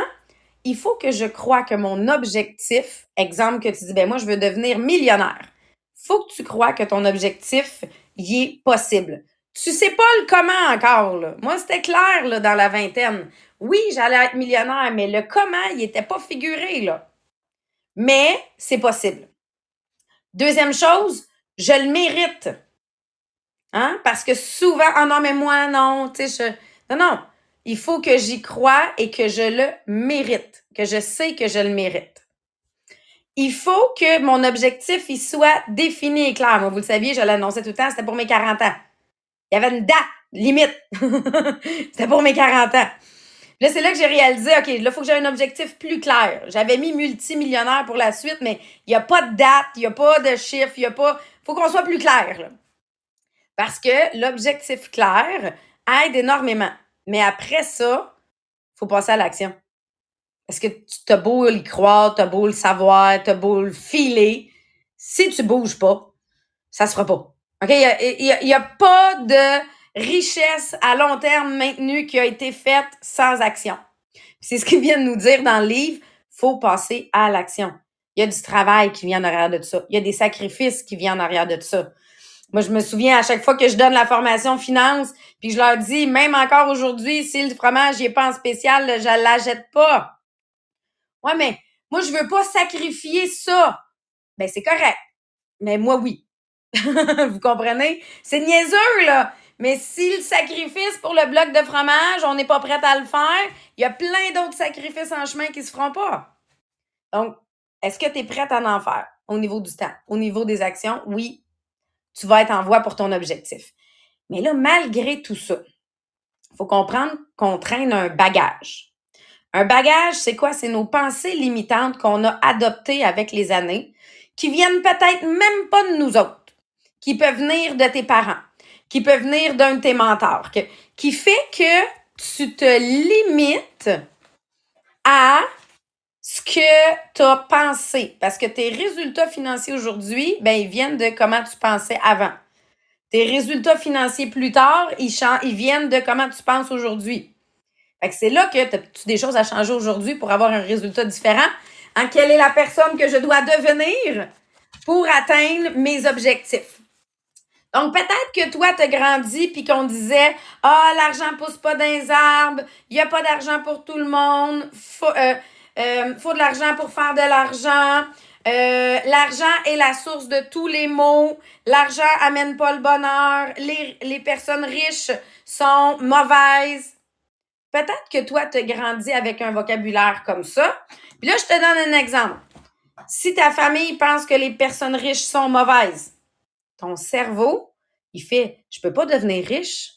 il 0.65 0.75
faut 0.75 0.95
que 0.95 1.11
je 1.11 1.25
croie 1.25 1.63
que 1.63 1.75
mon 1.75 2.07
objectif, 2.07 3.07
exemple 3.15 3.59
que 3.59 3.69
tu 3.69 3.85
dis, 3.85 3.93
ben 3.93 4.07
moi, 4.07 4.17
je 4.17 4.25
veux 4.25 4.37
devenir 4.37 4.79
millionnaire. 4.79 5.47
faut 5.95 6.23
que 6.23 6.33
tu 6.33 6.43
crois 6.43 6.73
que 6.73 6.83
ton 6.83 7.05
objectif 7.05 7.83
y 8.17 8.43
est 8.43 8.61
possible. 8.63 9.23
Tu 9.53 9.71
sais 9.71 9.91
pas 9.91 10.03
le 10.19 10.25
comment 10.27 10.73
encore, 10.73 11.17
là. 11.17 11.35
Moi, 11.41 11.57
c'était 11.57 11.81
clair, 11.81 12.25
là, 12.25 12.41
dans 12.41 12.55
la 12.55 12.67
vingtaine. 12.67 13.31
Oui, 13.61 13.79
j'allais 13.93 14.25
être 14.25 14.35
millionnaire, 14.35 14.91
mais 14.93 15.07
le 15.07 15.21
comment, 15.21 15.69
il 15.73 15.81
était 15.81 16.01
pas 16.01 16.19
figuré, 16.19 16.81
là. 16.81 17.09
Mais 17.95 18.37
c'est 18.57 18.79
possible. 18.79 19.29
Deuxième 20.33 20.73
chose, 20.73 21.27
je 21.57 21.71
le 21.71 21.89
mérite. 21.89 22.49
Hein? 23.75 23.99
Parce 24.05 24.23
que 24.23 24.33
souvent, 24.33 24.85
ah 24.95 25.05
non, 25.05 25.19
mais 25.19 25.33
moi, 25.33 25.67
non, 25.67 26.09
tu 26.09 26.27
sais, 26.27 26.55
je. 26.89 26.95
Non, 26.95 26.97
non. 26.97 27.19
Il 27.65 27.77
faut 27.77 27.99
que 27.99 28.17
j'y 28.17 28.41
croie 28.41 28.83
et 28.97 29.11
que 29.11 29.27
je 29.27 29.41
le 29.41 29.67
mérite, 29.85 30.63
que 30.75 30.85
je 30.85 31.01
sais 31.01 31.35
que 31.35 31.47
je 31.47 31.59
le 31.59 31.69
mérite. 31.69 32.25
Il 33.35 33.51
faut 33.51 33.93
que 33.99 34.21
mon 34.21 34.45
objectif, 34.45 35.09
il 35.09 35.17
soit 35.17 35.61
défini 35.67 36.29
et 36.29 36.33
clair. 36.33 36.61
Moi, 36.61 36.69
vous 36.69 36.77
le 36.77 36.83
saviez, 36.83 37.13
je 37.13 37.21
l'annonçais 37.21 37.63
tout 37.63 37.69
le 37.69 37.73
temps, 37.73 37.89
c'était 37.89 38.03
pour 38.03 38.15
mes 38.15 38.25
40 38.25 38.61
ans. 38.61 38.73
Il 39.51 39.55
y 39.55 39.57
avait 39.57 39.75
une 39.75 39.85
date 39.85 39.97
limite. 40.31 40.73
c'était 41.91 42.07
pour 42.07 42.21
mes 42.21 42.33
40 42.33 42.73
ans. 42.75 42.87
Là, 43.59 43.69
c'est 43.69 43.81
là 43.81 43.91
que 43.91 43.97
j'ai 43.97 44.05
réalisé, 44.05 44.51
OK, 44.57 44.67
là, 44.67 44.73
il 44.73 44.91
faut 44.91 45.01
que 45.01 45.07
j'ai 45.07 45.13
un 45.13 45.25
objectif 45.25 45.77
plus 45.77 45.99
clair. 45.99 46.43
J'avais 46.47 46.77
mis 46.77 46.93
multimillionnaire 46.93 47.83
pour 47.85 47.95
la 47.97 48.13
suite, 48.13 48.37
mais 48.39 48.59
il 48.87 48.91
n'y 48.91 48.95
a 48.95 49.01
pas 49.01 49.23
de 49.23 49.35
date, 49.35 49.65
il 49.75 49.79
n'y 49.79 49.85
a 49.85 49.91
pas 49.91 50.19
de 50.19 50.35
chiffre, 50.37 50.73
il 50.77 50.81
n'y 50.81 50.85
a 50.85 50.91
pas. 50.91 51.19
faut 51.43 51.55
qu'on 51.55 51.69
soit 51.69 51.83
plus 51.83 51.97
clair. 51.97 52.37
Là. 52.39 52.49
Parce 53.55 53.79
que 53.79 54.17
l'objectif 54.19 54.91
clair 54.91 55.53
aide 55.87 56.15
énormément. 56.15 56.71
Mais 57.07 57.21
après 57.21 57.63
ça, 57.63 58.15
faut 58.75 58.87
passer 58.87 59.11
à 59.11 59.17
l'action. 59.17 59.53
Parce 60.47 60.59
que 60.59 60.67
tu 60.67 61.03
t'as 61.05 61.17
beau 61.17 61.47
y 61.47 61.63
croire, 61.63 62.15
t'as 62.15 62.25
beau 62.25 62.45
le 62.45 62.53
savoir, 62.53 63.21
t'as 63.23 63.33
beau 63.33 63.61
le 63.61 63.71
filer. 63.71 64.51
Si 64.97 65.29
tu 65.29 65.43
bouges 65.43 65.79
pas, 65.79 66.13
ça 66.69 66.87
se 66.87 66.93
fera 66.93 67.05
pas. 67.05 67.33
OK? 67.63 67.69
Il 67.69 68.17
n'y 68.19 68.31
a, 68.31 68.43
y 68.43 68.53
a 68.53 68.61
pas 68.61 69.15
de 69.15 69.65
richesse 69.95 70.75
à 70.81 70.95
long 70.95 71.17
terme 71.19 71.55
maintenue 71.55 72.05
qui 72.05 72.19
a 72.19 72.25
été 72.25 72.51
faite 72.51 72.85
sans 73.01 73.39
action. 73.41 73.77
C'est 74.41 74.57
ce 74.57 74.65
qu'ils 74.65 74.81
viennent 74.81 75.05
nous 75.05 75.15
dire 75.15 75.41
dans 75.41 75.59
le 75.59 75.67
livre. 75.67 76.01
Faut 76.29 76.57
passer 76.57 77.09
à 77.13 77.31
l'action. 77.31 77.73
Il 78.15 78.21
y 78.21 78.23
a 78.23 78.27
du 78.27 78.41
travail 78.41 78.91
qui 78.91 79.05
vient 79.05 79.21
en 79.21 79.23
arrière 79.23 79.49
de 79.49 79.61
ça. 79.61 79.85
Il 79.89 79.95
y 79.95 79.97
a 79.97 80.01
des 80.01 80.11
sacrifices 80.11 80.83
qui 80.83 80.95
viennent 80.95 81.19
en 81.19 81.23
arrière 81.23 81.47
de 81.47 81.59
ça. 81.61 81.91
Moi, 82.53 82.61
je 82.61 82.69
me 82.69 82.79
souviens 82.79 83.17
à 83.17 83.23
chaque 83.23 83.43
fois 83.43 83.57
que 83.57 83.67
je 83.67 83.75
donne 83.75 83.93
la 83.93 84.05
formation 84.05 84.57
finance, 84.57 85.13
puis 85.39 85.51
je 85.51 85.57
leur 85.57 85.77
dis, 85.77 86.07
même 86.07 86.35
encore 86.35 86.69
aujourd'hui, 86.69 87.23
si 87.23 87.47
le 87.47 87.55
fromage 87.55 87.99
n'est 87.99 88.09
pas 88.09 88.29
en 88.29 88.33
spécial, 88.33 88.85
je 88.99 89.23
l'achète 89.23 89.69
pas. 89.71 90.19
Ouais, 91.23 91.35
mais 91.35 91.59
moi, 91.91 92.01
je 92.01 92.11
veux 92.11 92.27
pas 92.27 92.43
sacrifier 92.43 93.27
ça. 93.27 93.83
Ben, 94.37 94.47
c'est 94.47 94.63
correct. 94.63 94.97
Mais 95.59 95.77
moi, 95.77 95.97
oui. 95.97 96.25
Vous 96.73 97.39
comprenez? 97.39 98.03
C'est 98.21 98.39
niaiseux, 98.39 99.05
là. 99.05 99.33
Mais 99.57 99.77
si 99.77 100.15
le 100.15 100.21
sacrifice 100.21 100.97
pour 101.01 101.13
le 101.13 101.29
bloc 101.29 101.53
de 101.53 101.65
fromage, 101.65 102.23
on 102.25 102.35
n'est 102.35 102.45
pas 102.45 102.59
prêt 102.59 102.79
à 102.83 102.99
le 102.99 103.05
faire, 103.05 103.51
il 103.77 103.81
y 103.81 103.85
a 103.85 103.89
plein 103.89 104.31
d'autres 104.33 104.57
sacrifices 104.57 105.13
en 105.13 105.25
chemin 105.25 105.47
qui 105.47 105.63
se 105.63 105.71
feront 105.71 105.93
pas. 105.93 106.37
Donc, 107.13 107.37
est-ce 107.81 107.97
que 107.97 108.11
tu 108.11 108.19
es 108.19 108.23
prête 108.25 108.51
à 108.51 108.59
en 108.61 108.81
faire 108.81 109.07
au 109.27 109.37
niveau 109.37 109.61
du 109.61 109.73
temps, 109.75 109.93
au 110.07 110.17
niveau 110.17 110.43
des 110.43 110.61
actions? 110.61 111.01
Oui, 111.05 111.44
tu 112.17 112.27
vas 112.27 112.41
être 112.41 112.51
en 112.51 112.63
voie 112.63 112.81
pour 112.81 112.95
ton 112.95 113.11
objectif. 113.11 113.73
Mais 114.29 114.41
là, 114.41 114.53
malgré 114.53 115.21
tout 115.21 115.35
ça, 115.35 115.57
il 116.51 116.57
faut 116.57 116.65
comprendre 116.65 117.13
qu'on 117.35 117.57
traîne 117.57 117.93
un 117.93 118.09
bagage. 118.09 118.93
Un 119.53 119.65
bagage, 119.65 120.15
c'est 120.15 120.35
quoi? 120.35 120.53
C'est 120.53 120.69
nos 120.69 120.85
pensées 120.85 121.35
limitantes 121.35 121.97
qu'on 121.97 122.23
a 122.23 122.39
adoptées 122.45 123.03
avec 123.03 123.31
les 123.31 123.51
années, 123.51 123.93
qui 124.35 124.49
viennent 124.49 124.81
peut-être 124.81 125.23
même 125.23 125.69
pas 125.69 125.83
de 125.91 125.97
nous 125.97 126.17
autres, 126.17 126.55
qui 126.99 127.17
peuvent 127.17 127.37
venir 127.37 127.75
de 127.75 127.85
tes 127.85 128.03
parents, 128.03 128.41
qui 128.89 129.01
peut 129.01 129.17
venir 129.17 129.55
d'un 129.55 129.75
de 129.75 129.81
tes 129.81 129.93
mentors, 129.93 130.49
qui 130.95 131.11
fait 131.11 131.31
que 131.51 131.85
tu 132.17 132.55
te 132.55 132.79
limites 132.79 133.89
à 135.03 135.39
ce 136.35 136.41
que 136.41 136.95
tu 137.13 137.21
as 137.21 137.37
pensé. 137.47 138.17
Parce 138.19 138.37
que 138.37 138.45
tes 138.45 138.69
résultats 138.69 139.27
financiers 139.27 139.73
aujourd'hui, 139.73 140.35
ben, 140.41 140.51
ils 140.51 140.67
viennent 140.67 140.97
de 140.97 141.09
comment 141.15 141.41
tu 141.43 141.55
pensais 141.55 141.97
avant. 142.03 142.31
Tes 143.09 143.23
résultats 143.23 143.77
financiers 143.77 144.27
plus 144.27 144.51
tard, 144.51 144.89
ils, 144.99 145.13
ils 145.43 145.55
viennent 145.55 145.87
de 145.87 145.99
comment 146.01 146.27
tu 146.27 146.43
penses 146.43 146.71
aujourd'hui. 146.71 147.33
Fait 148.03 148.09
que 148.09 148.15
c'est 148.15 148.29
là 148.29 148.47
que 148.47 148.65
tu 148.65 148.75
as 148.75 149.05
des 149.05 149.17
choses 149.17 149.37
à 149.37 149.45
changer 149.45 149.71
aujourd'hui 149.71 150.15
pour 150.15 150.29
avoir 150.29 150.51
un 150.51 150.59
résultat 150.59 151.05
différent. 151.05 151.49
En 151.95 152.09
quelle 152.09 152.31
est 152.31 152.37
la 152.37 152.49
personne 152.49 152.97
que 152.97 153.07
je 153.07 153.17
dois 153.17 153.41
devenir 153.41 154.27
pour 154.85 155.07
atteindre 155.07 155.69
mes 155.77 156.05
objectifs? 156.05 156.81
Donc, 157.73 157.93
peut-être 157.93 158.31
que 158.33 158.51
toi, 158.51 158.73
tu 158.75 158.81
as 158.81 158.87
grandi 158.87 159.47
puis 159.47 159.63
qu'on 159.63 159.85
disait 159.85 160.35
Ah, 160.63 160.91
l'argent 160.97 161.37
pousse 161.37 161.57
pas 161.57 161.75
dans 161.75 161.85
les 161.85 162.11
arbres, 162.11 162.63
il 162.89 162.95
n'y 162.95 163.01
a 163.01 163.05
pas 163.05 163.21
d'argent 163.21 163.61
pour 163.63 163.85
tout 163.85 163.97
le 163.97 164.09
monde, 164.09 164.69
euh, 165.03 165.33
euh, 165.77 166.15
faut 166.17 166.33
de 166.33 166.37
l'argent 166.37 166.75
pour 166.75 166.91
faire 166.91 167.13
de 167.13 167.19
l'argent. 167.19 168.05
Euh, 168.47 168.99
l'argent 169.05 169.63
est 169.65 169.75
la 169.75 169.93
source 169.93 170.27
de 170.27 170.39
tous 170.51 170.67
les 170.67 170.87
maux. 170.87 171.37
L'argent 171.65 172.03
amène 172.21 172.57
pas 172.57 172.73
le 172.73 172.81
bonheur. 172.81 173.53
Les, 173.57 173.97
les 174.01 174.19
personnes 174.19 174.65
riches 174.65 175.11
sont 175.45 175.97
mauvaises. 175.99 176.93
Peut-être 177.71 178.07
que 178.11 178.23
toi, 178.23 178.45
tu 178.45 178.59
as 178.59 178.63
grandi 178.63 179.11
avec 179.11 179.41
un 179.41 179.51
vocabulaire 179.51 180.23
comme 180.25 180.43
ça. 180.43 180.85
Puis 181.19 181.29
là, 181.29 181.35
je 181.37 181.45
te 181.45 181.53
donne 181.53 181.93
un 181.93 181.97
exemple. 181.97 182.39
Si 183.07 183.33
ta 183.33 183.51
famille 183.51 183.97
pense 183.97 184.25
que 184.25 184.33
les 184.33 184.51
personnes 184.51 184.95
riches 184.95 185.23
sont 185.23 185.49
mauvaises, 185.49 186.13
ton 186.77 186.95
cerveau, 186.95 187.73
il 188.13 188.21
fait 188.21 188.63
Je 188.69 188.79
peux 188.79 188.93
pas 188.93 189.05
devenir 189.05 189.45
riche. 189.45 189.93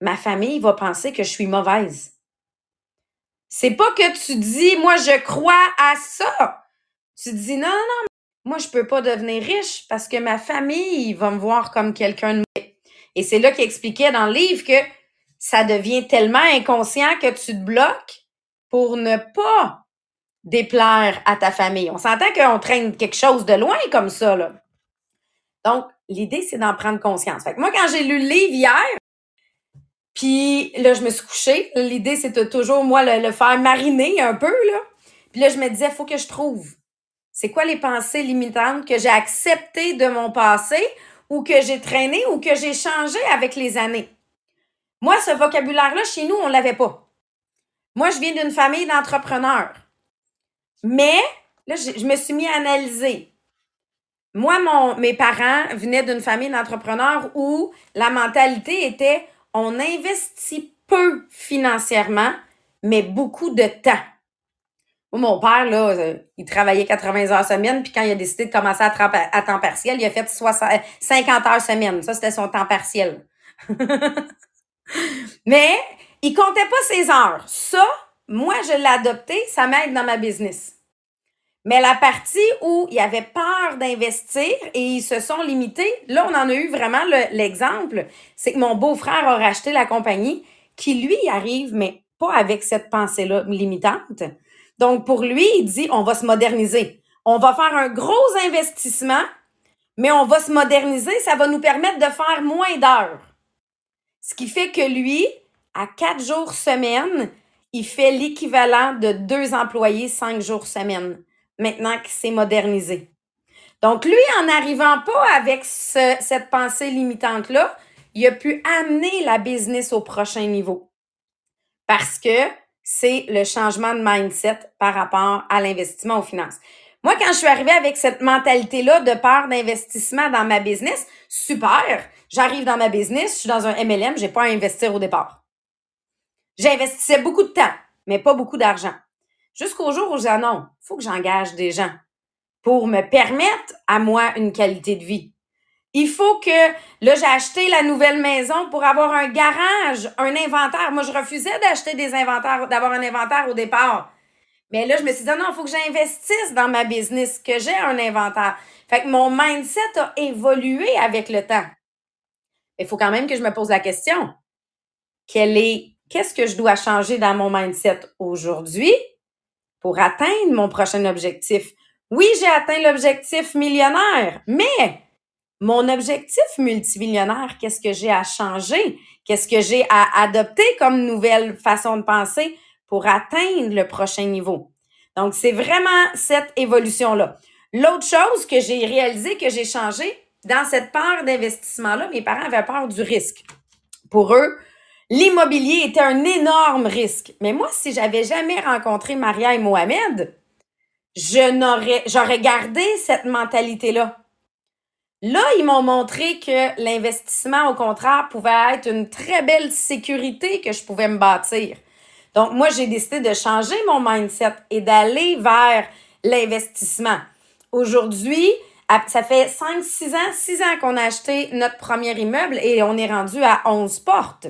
Ma 0.00 0.16
famille 0.16 0.58
va 0.58 0.72
penser 0.72 1.12
que 1.12 1.22
je 1.22 1.28
suis 1.28 1.46
mauvaise. 1.46 2.11
C'est 3.54 3.72
pas 3.72 3.92
que 3.92 4.24
tu 4.24 4.36
dis 4.36 4.76
Moi, 4.78 4.96
je 4.96 5.20
crois 5.20 5.52
à 5.78 5.94
ça. 5.96 6.64
Tu 7.22 7.34
dis 7.34 7.58
Non, 7.58 7.68
non, 7.68 7.74
non, 7.74 8.06
moi, 8.46 8.56
je 8.56 8.68
peux 8.68 8.86
pas 8.86 9.02
devenir 9.02 9.42
riche 9.42 9.86
parce 9.90 10.08
que 10.08 10.16
ma 10.16 10.38
famille 10.38 11.12
va 11.12 11.30
me 11.30 11.38
voir 11.38 11.70
comme 11.70 11.92
quelqu'un 11.92 12.38
de 12.38 12.44
Et 13.14 13.22
c'est 13.22 13.38
là 13.38 13.52
qu'il 13.52 13.64
expliquait 13.64 14.10
dans 14.10 14.24
le 14.24 14.32
livre 14.32 14.64
que 14.64 14.88
ça 15.38 15.64
devient 15.64 16.08
tellement 16.08 16.38
inconscient 16.38 17.18
que 17.20 17.26
tu 17.28 17.52
te 17.52 17.62
bloques 17.62 18.24
pour 18.70 18.96
ne 18.96 19.18
pas 19.18 19.84
déplaire 20.44 21.20
à 21.26 21.36
ta 21.36 21.50
famille. 21.50 21.90
On 21.90 21.98
s'entend 21.98 22.32
qu'on 22.34 22.58
traîne 22.58 22.96
quelque 22.96 23.16
chose 23.16 23.44
de 23.44 23.52
loin 23.52 23.76
comme 23.90 24.08
ça, 24.08 24.34
là. 24.34 24.54
Donc, 25.62 25.84
l'idée, 26.08 26.40
c'est 26.40 26.58
d'en 26.58 26.74
prendre 26.74 27.00
conscience. 27.00 27.44
Fait 27.44 27.54
que 27.54 27.60
moi, 27.60 27.70
quand 27.70 27.86
j'ai 27.92 28.02
lu 28.02 28.18
le 28.18 28.28
livre 28.28 28.54
hier, 28.54 28.98
puis 30.14 30.72
là, 30.76 30.94
je 30.94 31.02
me 31.02 31.10
suis 31.10 31.26
couchée. 31.26 31.72
L'idée, 31.74 32.16
c'était 32.16 32.48
toujours, 32.48 32.84
moi, 32.84 33.02
le, 33.02 33.22
le, 33.22 33.32
faire 33.32 33.58
mariner 33.58 34.20
un 34.20 34.34
peu, 34.34 34.46
là. 34.46 34.78
Puis 35.32 35.40
là, 35.40 35.48
je 35.48 35.56
me 35.56 35.68
disais, 35.68 35.86
il 35.86 35.94
faut 35.94 36.04
que 36.04 36.16
je 36.16 36.28
trouve. 36.28 36.66
C'est 37.32 37.50
quoi 37.50 37.64
les 37.64 37.76
pensées 37.76 38.22
limitantes 38.22 38.86
que 38.86 38.98
j'ai 38.98 39.08
acceptées 39.08 39.94
de 39.94 40.06
mon 40.06 40.30
passé 40.30 40.82
ou 41.30 41.42
que 41.42 41.62
j'ai 41.62 41.80
traîné 41.80 42.22
ou 42.26 42.40
que 42.40 42.54
j'ai 42.54 42.74
changé 42.74 43.18
avec 43.32 43.56
les 43.56 43.78
années? 43.78 44.10
Moi, 45.00 45.18
ce 45.20 45.30
vocabulaire-là, 45.30 46.04
chez 46.04 46.26
nous, 46.26 46.34
on 46.34 46.48
ne 46.48 46.52
l'avait 46.52 46.74
pas. 46.74 47.08
Moi, 47.96 48.10
je 48.10 48.18
viens 48.18 48.32
d'une 48.32 48.52
famille 48.52 48.86
d'entrepreneurs. 48.86 49.72
Mais, 50.84 51.18
là, 51.66 51.74
je 51.76 52.04
me 52.04 52.16
suis 52.16 52.34
mis 52.34 52.46
à 52.46 52.56
analyser. 52.56 53.32
Moi, 54.34 54.58
mon, 54.60 54.96
mes 54.96 55.14
parents 55.14 55.64
venaient 55.74 56.02
d'une 56.02 56.20
famille 56.20 56.50
d'entrepreneurs 56.50 57.30
où 57.34 57.72
la 57.94 58.10
mentalité 58.10 58.86
était 58.86 59.26
on 59.54 59.78
investit 59.78 60.74
peu 60.86 61.26
financièrement, 61.30 62.32
mais 62.82 63.02
beaucoup 63.02 63.54
de 63.54 63.64
temps. 63.64 64.00
Mon 65.14 65.40
père, 65.40 65.66
là, 65.66 65.90
euh, 65.90 66.14
il 66.38 66.46
travaillait 66.46 66.86
80 66.86 67.30
heures 67.30 67.44
semaine, 67.44 67.82
puis 67.82 67.92
quand 67.92 68.02
il 68.02 68.10
a 68.10 68.14
décidé 68.14 68.46
de 68.46 68.52
commencer 68.52 68.82
à, 68.82 69.42
temps 69.42 69.58
partiel, 69.58 70.00
il 70.00 70.04
a 70.06 70.10
fait 70.10 70.26
50 70.26 71.46
heures 71.46 71.60
semaine. 71.60 72.02
Ça, 72.02 72.14
c'était 72.14 72.30
son 72.30 72.48
temps 72.48 72.64
partiel. 72.64 73.26
mais 75.46 75.76
il 76.22 76.34
comptait 76.34 76.68
pas 76.68 76.76
ses 76.88 77.10
heures. 77.10 77.44
Ça, 77.46 77.84
moi, 78.26 78.54
je 78.66 78.78
l'ai 78.78 78.86
adopté, 78.86 79.38
ça 79.48 79.66
m'aide 79.66 79.92
dans 79.92 80.04
ma 80.04 80.16
business. 80.16 80.76
Mais 81.64 81.80
la 81.80 81.94
partie 81.94 82.38
où 82.60 82.88
il 82.90 82.96
y 82.96 83.00
avait 83.00 83.22
peur 83.22 83.76
d'investir 83.78 84.52
et 84.74 84.80
ils 84.80 85.02
se 85.02 85.20
sont 85.20 85.42
limités, 85.42 85.90
là, 86.08 86.26
on 86.28 86.34
en 86.34 86.48
a 86.48 86.54
eu 86.54 86.68
vraiment 86.70 87.04
l'exemple. 87.30 88.06
c'est 88.34 88.52
que 88.52 88.58
mon 88.58 88.74
beau-frère 88.74 89.28
a 89.28 89.36
racheté 89.36 89.72
la 89.72 89.86
compagnie 89.86 90.44
qui, 90.74 90.94
lui, 90.94 91.16
arrive, 91.28 91.72
mais 91.72 92.02
pas 92.18 92.34
avec 92.34 92.64
cette 92.64 92.90
pensée-là 92.90 93.44
limitante. 93.46 94.24
Donc, 94.78 95.06
pour 95.06 95.22
lui, 95.22 95.46
il 95.58 95.64
dit, 95.64 95.88
on 95.92 96.02
va 96.02 96.14
se 96.14 96.26
moderniser. 96.26 97.00
On 97.24 97.38
va 97.38 97.54
faire 97.54 97.76
un 97.76 97.88
gros 97.88 98.36
investissement, 98.44 99.22
mais 99.96 100.10
on 100.10 100.24
va 100.24 100.40
se 100.40 100.50
moderniser. 100.50 101.16
Ça 101.20 101.36
va 101.36 101.46
nous 101.46 101.60
permettre 101.60 101.98
de 101.98 102.12
faire 102.12 102.42
moins 102.42 102.76
d'heures. 102.78 103.20
Ce 104.20 104.34
qui 104.34 104.48
fait 104.48 104.72
que 104.72 104.88
lui, 104.88 105.26
à 105.74 105.86
quatre 105.86 106.24
jours 106.24 106.52
semaine, 106.52 107.30
il 107.72 107.86
fait 107.86 108.10
l'équivalent 108.10 108.94
de 108.94 109.12
deux 109.12 109.54
employés 109.54 110.08
cinq 110.08 110.40
jours 110.40 110.66
semaine 110.66 111.22
maintenant 111.58 111.98
qu'il 111.98 112.10
s'est 112.10 112.30
modernisé. 112.30 113.10
Donc, 113.82 114.04
lui, 114.04 114.14
en 114.40 114.44
n'arrivant 114.44 115.00
pas 115.00 115.34
avec 115.34 115.64
cette 115.64 116.50
pensée 116.50 116.90
limitante-là, 116.90 117.76
il 118.14 118.26
a 118.26 118.32
pu 118.32 118.62
amener 118.80 119.24
la 119.24 119.38
business 119.38 119.92
au 119.92 120.00
prochain 120.00 120.46
niveau. 120.46 120.92
Parce 121.86 122.18
que 122.18 122.48
c'est 122.82 123.26
le 123.28 123.44
changement 123.44 123.94
de 123.94 124.02
mindset 124.02 124.58
par 124.78 124.94
rapport 124.94 125.44
à 125.48 125.60
l'investissement 125.60 126.18
aux 126.18 126.22
finances. 126.22 126.58
Moi, 127.04 127.16
quand 127.16 127.32
je 127.32 127.38
suis 127.38 127.46
arrivée 127.48 127.72
avec 127.72 127.96
cette 127.96 128.20
mentalité-là 128.20 129.00
de 129.00 129.14
peur 129.14 129.48
d'investissement 129.48 130.30
dans 130.30 130.44
ma 130.44 130.60
business, 130.60 131.06
super, 131.28 132.08
j'arrive 132.28 132.64
dans 132.64 132.76
ma 132.76 132.88
business, 132.88 133.34
je 133.34 133.38
suis 133.40 133.48
dans 133.48 133.66
un 133.66 133.84
MLM, 133.84 134.16
j'ai 134.16 134.28
pas 134.28 134.44
à 134.44 134.50
investir 134.50 134.94
au 134.94 135.00
départ. 135.00 135.42
J'investissais 136.58 137.20
beaucoup 137.20 137.42
de 137.42 137.48
temps, 137.48 137.72
mais 138.06 138.20
pas 138.20 138.34
beaucoup 138.34 138.56
d'argent. 138.56 138.94
Jusqu'au 139.54 139.92
jour 139.92 140.10
où 140.12 140.18
j'ai 140.18 140.36
non, 140.38 140.66
faut 140.80 140.96
que 140.96 141.02
j'engage 141.02 141.54
des 141.54 141.72
gens 141.72 141.90
pour 142.62 142.86
me 142.86 143.02
permettre 143.02 143.74
à 143.86 143.98
moi 143.98 144.32
une 144.36 144.52
qualité 144.52 144.96
de 144.96 145.04
vie. 145.04 145.32
Il 145.94 146.08
faut 146.08 146.38
que, 146.38 146.70
là, 147.02 147.14
j'ai 147.14 147.26
acheté 147.26 147.68
la 147.68 147.82
nouvelle 147.82 148.22
maison 148.22 148.70
pour 148.70 148.82
avoir 148.82 149.12
un 149.12 149.28
garage, 149.28 150.10
un 150.16 150.34
inventaire. 150.34 150.90
Moi, 150.90 151.02
je 151.02 151.12
refusais 151.12 151.58
d'acheter 151.60 151.94
des 151.94 152.14
inventaires, 152.14 152.66
d'avoir 152.68 152.92
un 152.92 153.02
inventaire 153.02 153.46
au 153.50 153.52
départ. 153.52 154.10
Mais 154.70 154.86
là, 154.86 154.96
je 154.96 155.02
me 155.02 155.12
suis 155.12 155.24
dit, 155.24 155.30
non, 155.30 155.50
il 155.50 155.54
faut 155.54 155.64
que 155.64 155.70
j'investisse 155.70 156.54
dans 156.54 156.68
ma 156.68 156.84
business, 156.84 157.38
que 157.38 157.58
j'ai 157.58 157.76
un 157.76 157.98
inventaire. 157.98 158.56
Fait 158.88 159.02
que 159.02 159.08
mon 159.08 159.28
mindset 159.30 159.80
a 159.98 160.14
évolué 160.16 160.96
avec 160.96 161.28
le 161.28 161.46
temps. 161.46 161.66
Il 162.78 162.86
faut 162.86 162.96
quand 162.96 163.10
même 163.10 163.26
que 163.26 163.36
je 163.36 163.42
me 163.42 163.52
pose 163.52 163.68
la 163.68 163.80
question. 163.80 164.32
quel 165.26 165.58
est, 165.58 165.94
qu'est-ce 166.08 166.32
que 166.32 166.46
je 166.46 166.56
dois 166.56 166.74
changer 166.74 167.18
dans 167.18 167.34
mon 167.34 167.50
mindset 167.50 168.00
aujourd'hui 168.18 168.94
pour 169.82 169.98
atteindre 169.98 170.52
mon 170.52 170.68
prochain 170.68 171.04
objectif. 171.04 171.72
Oui, 172.10 172.26
j'ai 172.38 172.46
atteint 172.46 172.80
l'objectif 172.82 173.54
millionnaire, 173.54 174.40
mais 174.46 175.02
mon 175.60 175.88
objectif 175.88 176.44
multimillionnaire, 176.58 177.56
qu'est-ce 177.60 177.80
que 177.80 177.92
j'ai 177.92 178.10
à 178.10 178.24
changer? 178.24 178.98
Qu'est-ce 179.24 179.46
que 179.46 179.60
j'ai 179.60 179.86
à 179.88 180.22
adopter 180.22 180.64
comme 180.78 181.04
nouvelle 181.06 181.56
façon 181.56 181.96
de 181.96 182.02
penser 182.02 182.58
pour 182.88 183.06
atteindre 183.06 183.74
le 183.74 183.86
prochain 183.86 184.24
niveau? 184.24 184.72
Donc, 185.16 185.34
c'est 185.34 185.52
vraiment 185.52 186.06
cette 186.14 186.52
évolution-là. 186.56 187.36
L'autre 187.72 188.06
chose 188.06 188.46
que 188.46 188.60
j'ai 188.60 188.84
réalisé, 188.86 189.36
que 189.36 189.50
j'ai 189.50 189.64
changé, 189.64 190.04
dans 190.44 190.64
cette 190.64 190.90
part 190.90 191.24
d'investissement-là, 191.24 192.08
mes 192.08 192.22
parents 192.22 192.46
avaient 192.46 192.64
peur 192.64 192.88
du 192.88 193.02
risque. 193.02 193.44
Pour 194.10 194.34
eux, 194.34 194.58
l'immobilier 195.12 195.88
était 195.88 196.00
un 196.00 196.24
énorme 196.24 196.86
risque. 196.86 197.34
Mais 197.42 197.52
moi, 197.52 197.68
si 197.70 197.92
j'avais 197.92 198.24
jamais 198.24 198.58
rencontré 198.60 199.14
Maria 199.14 199.54
et 199.54 199.58
Mohamed, 199.58 200.34
j'aurais 201.14 202.38
gardé 202.40 202.82
cette 202.96 203.26
mentalité-là. 203.26 204.16
Là, 205.20 205.42
ils 205.58 205.66
m'ont 205.66 205.82
montré 205.82 206.40
que 206.40 206.82
l'investissement, 206.82 207.68
au 207.68 207.74
contraire, 207.74 208.28
pouvait 208.30 208.72
être 208.72 208.90
une 208.90 209.10
très 209.10 209.42
belle 209.42 209.70
sécurité 209.70 210.62
que 210.62 210.72
je 210.72 210.82
pouvais 210.82 211.08
me 211.08 211.18
bâtir. 211.18 211.76
Donc, 212.34 212.52
moi, 212.52 212.70
j'ai 212.70 212.86
décidé 212.86 213.20
de 213.20 213.34
changer 213.34 213.76
mon 213.86 214.00
mindset 214.00 214.54
et 214.70 214.80
d'aller 214.80 215.36
vers 215.36 215.86
l'investissement. 216.24 217.18
Aujourd'hui, 217.70 218.50
ça 219.08 219.22
fait 219.22 219.46
5, 219.46 219.84
6 219.84 220.14
ans, 220.14 220.32
6 220.32 220.62
ans 220.62 220.78
qu'on 220.80 220.96
a 220.96 221.02
acheté 221.02 221.50
notre 221.52 221.76
premier 221.76 222.18
immeuble 222.18 222.58
et 222.62 222.82
on 222.82 222.96
est 222.96 223.12
rendu 223.12 223.44
à 223.44 223.60
11 223.66 223.98
portes. 224.00 224.46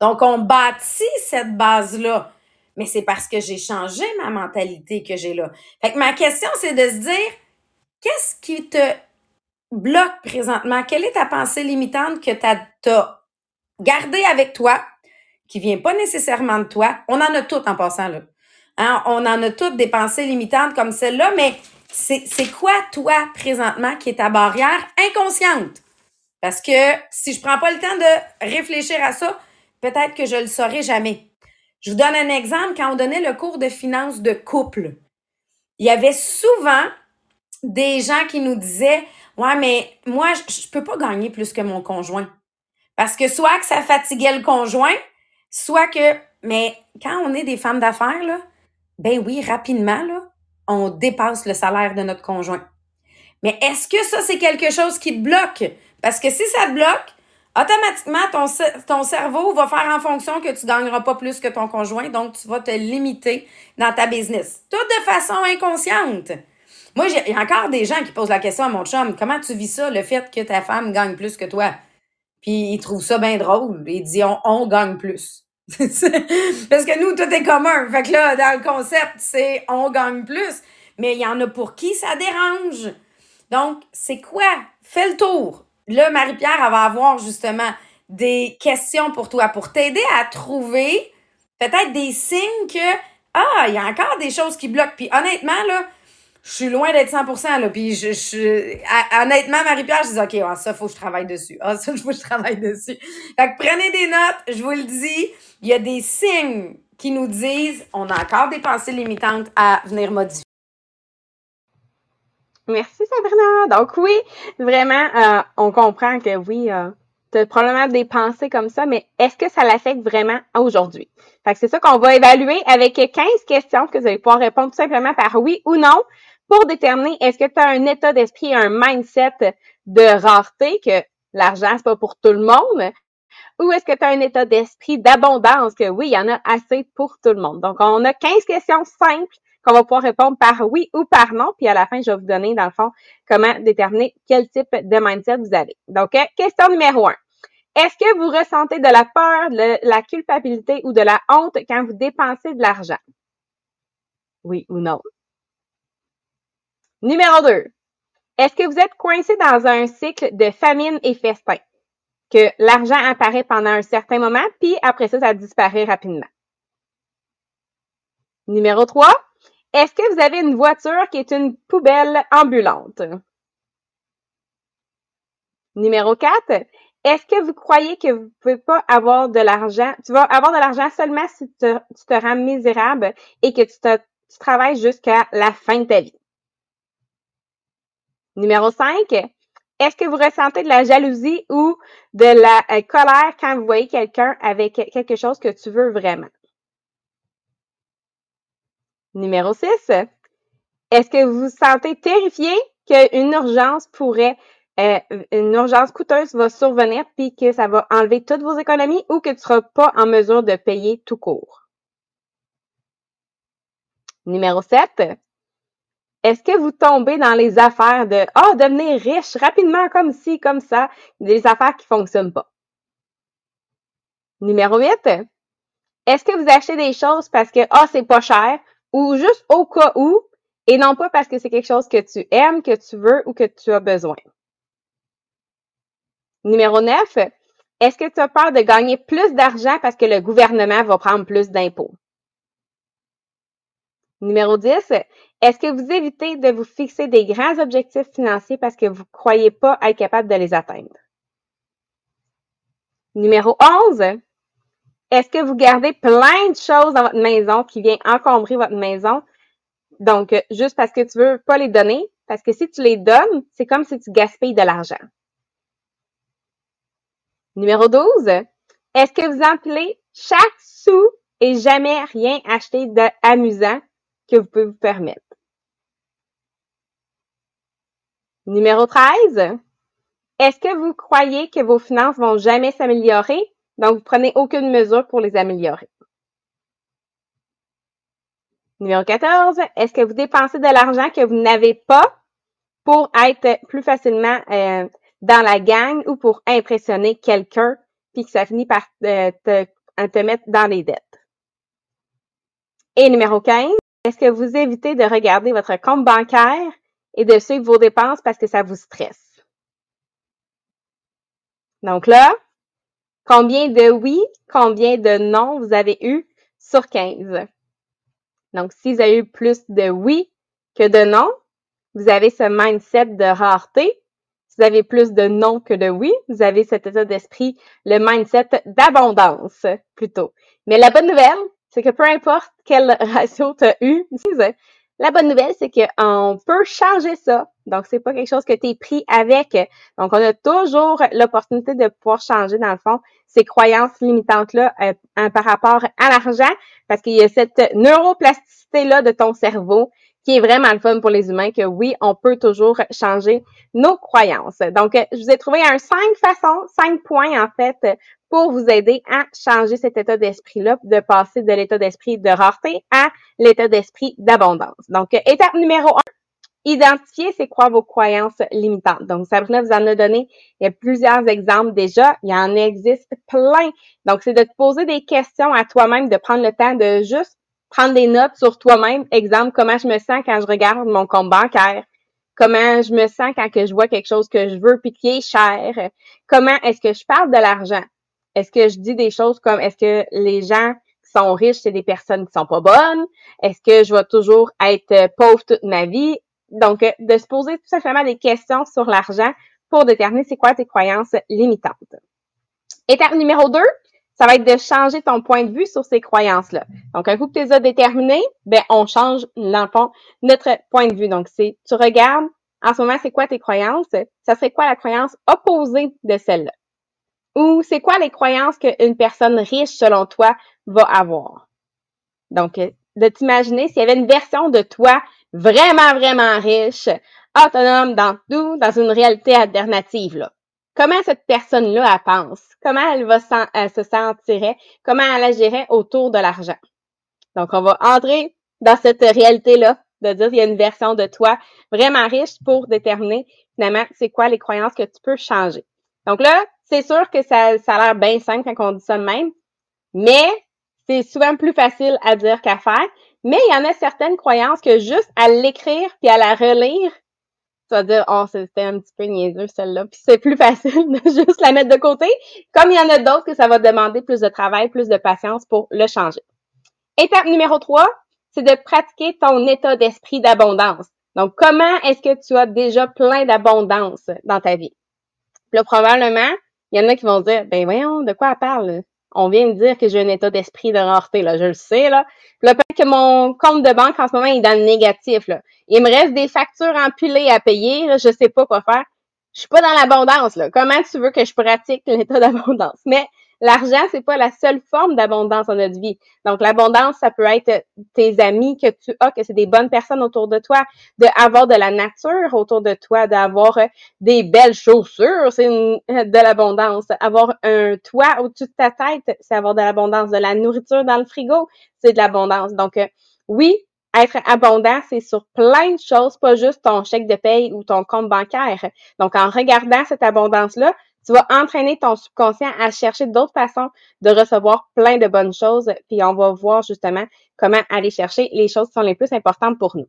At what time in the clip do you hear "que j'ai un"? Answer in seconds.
479.78-480.08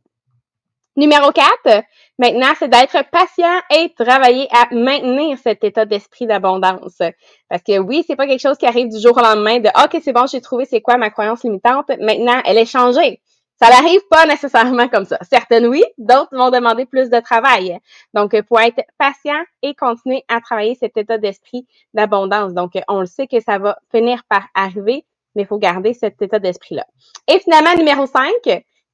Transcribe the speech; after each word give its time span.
Numéro 0.96 1.30
4, 1.30 1.84
Maintenant, 2.18 2.52
c'est 2.58 2.68
d'être 2.68 3.04
patient 3.10 3.60
et 3.70 3.92
travailler 3.92 4.48
à 4.50 4.74
maintenir 4.74 5.36
cet 5.38 5.62
état 5.62 5.84
d'esprit 5.84 6.26
d'abondance. 6.26 7.02
Parce 7.50 7.62
que 7.62 7.78
oui, 7.78 8.02
c'est 8.06 8.16
pas 8.16 8.26
quelque 8.26 8.40
chose 8.40 8.56
qui 8.56 8.66
arrive 8.66 8.88
du 8.88 8.98
jour 8.98 9.14
au 9.14 9.20
lendemain 9.20 9.58
de 9.58 9.68
OK, 9.68 10.00
c'est 10.02 10.14
bon, 10.14 10.26
j'ai 10.26 10.40
trouvé 10.40 10.64
c'est 10.64 10.80
quoi 10.80 10.96
ma 10.96 11.10
croyance 11.10 11.44
limitante. 11.44 11.90
Maintenant, 12.00 12.40
elle 12.46 12.56
est 12.56 12.66
changée. 12.66 13.20
Ça 13.62 13.68
n'arrive 13.68 14.00
pas 14.08 14.24
nécessairement 14.24 14.88
comme 14.88 15.04
ça. 15.04 15.18
Certaines 15.22 15.66
oui, 15.66 15.84
d'autres 15.98 16.34
vont 16.34 16.50
demander 16.50 16.86
plus 16.86 17.10
de 17.10 17.20
travail. 17.20 17.78
Donc, 18.14 18.40
pour 18.42 18.58
être 18.58 18.80
patient 18.96 19.42
et 19.62 19.74
continuer 19.74 20.24
à 20.28 20.40
travailler 20.40 20.74
cet 20.76 20.96
état 20.96 21.18
d'esprit 21.18 21.66
d'abondance. 21.92 22.54
Donc, 22.54 22.72
on 22.88 23.00
le 23.00 23.06
sait 23.06 23.26
que 23.26 23.38
ça 23.40 23.58
va 23.58 23.78
finir 23.90 24.22
par 24.30 24.44
arriver, 24.54 25.04
mais 25.34 25.42
il 25.42 25.46
faut 25.46 25.58
garder 25.58 25.92
cet 25.92 26.22
état 26.22 26.38
d'esprit-là. 26.38 26.86
Et 27.28 27.38
finalement, 27.40 27.74
numéro 27.76 28.06
5, 28.06 28.30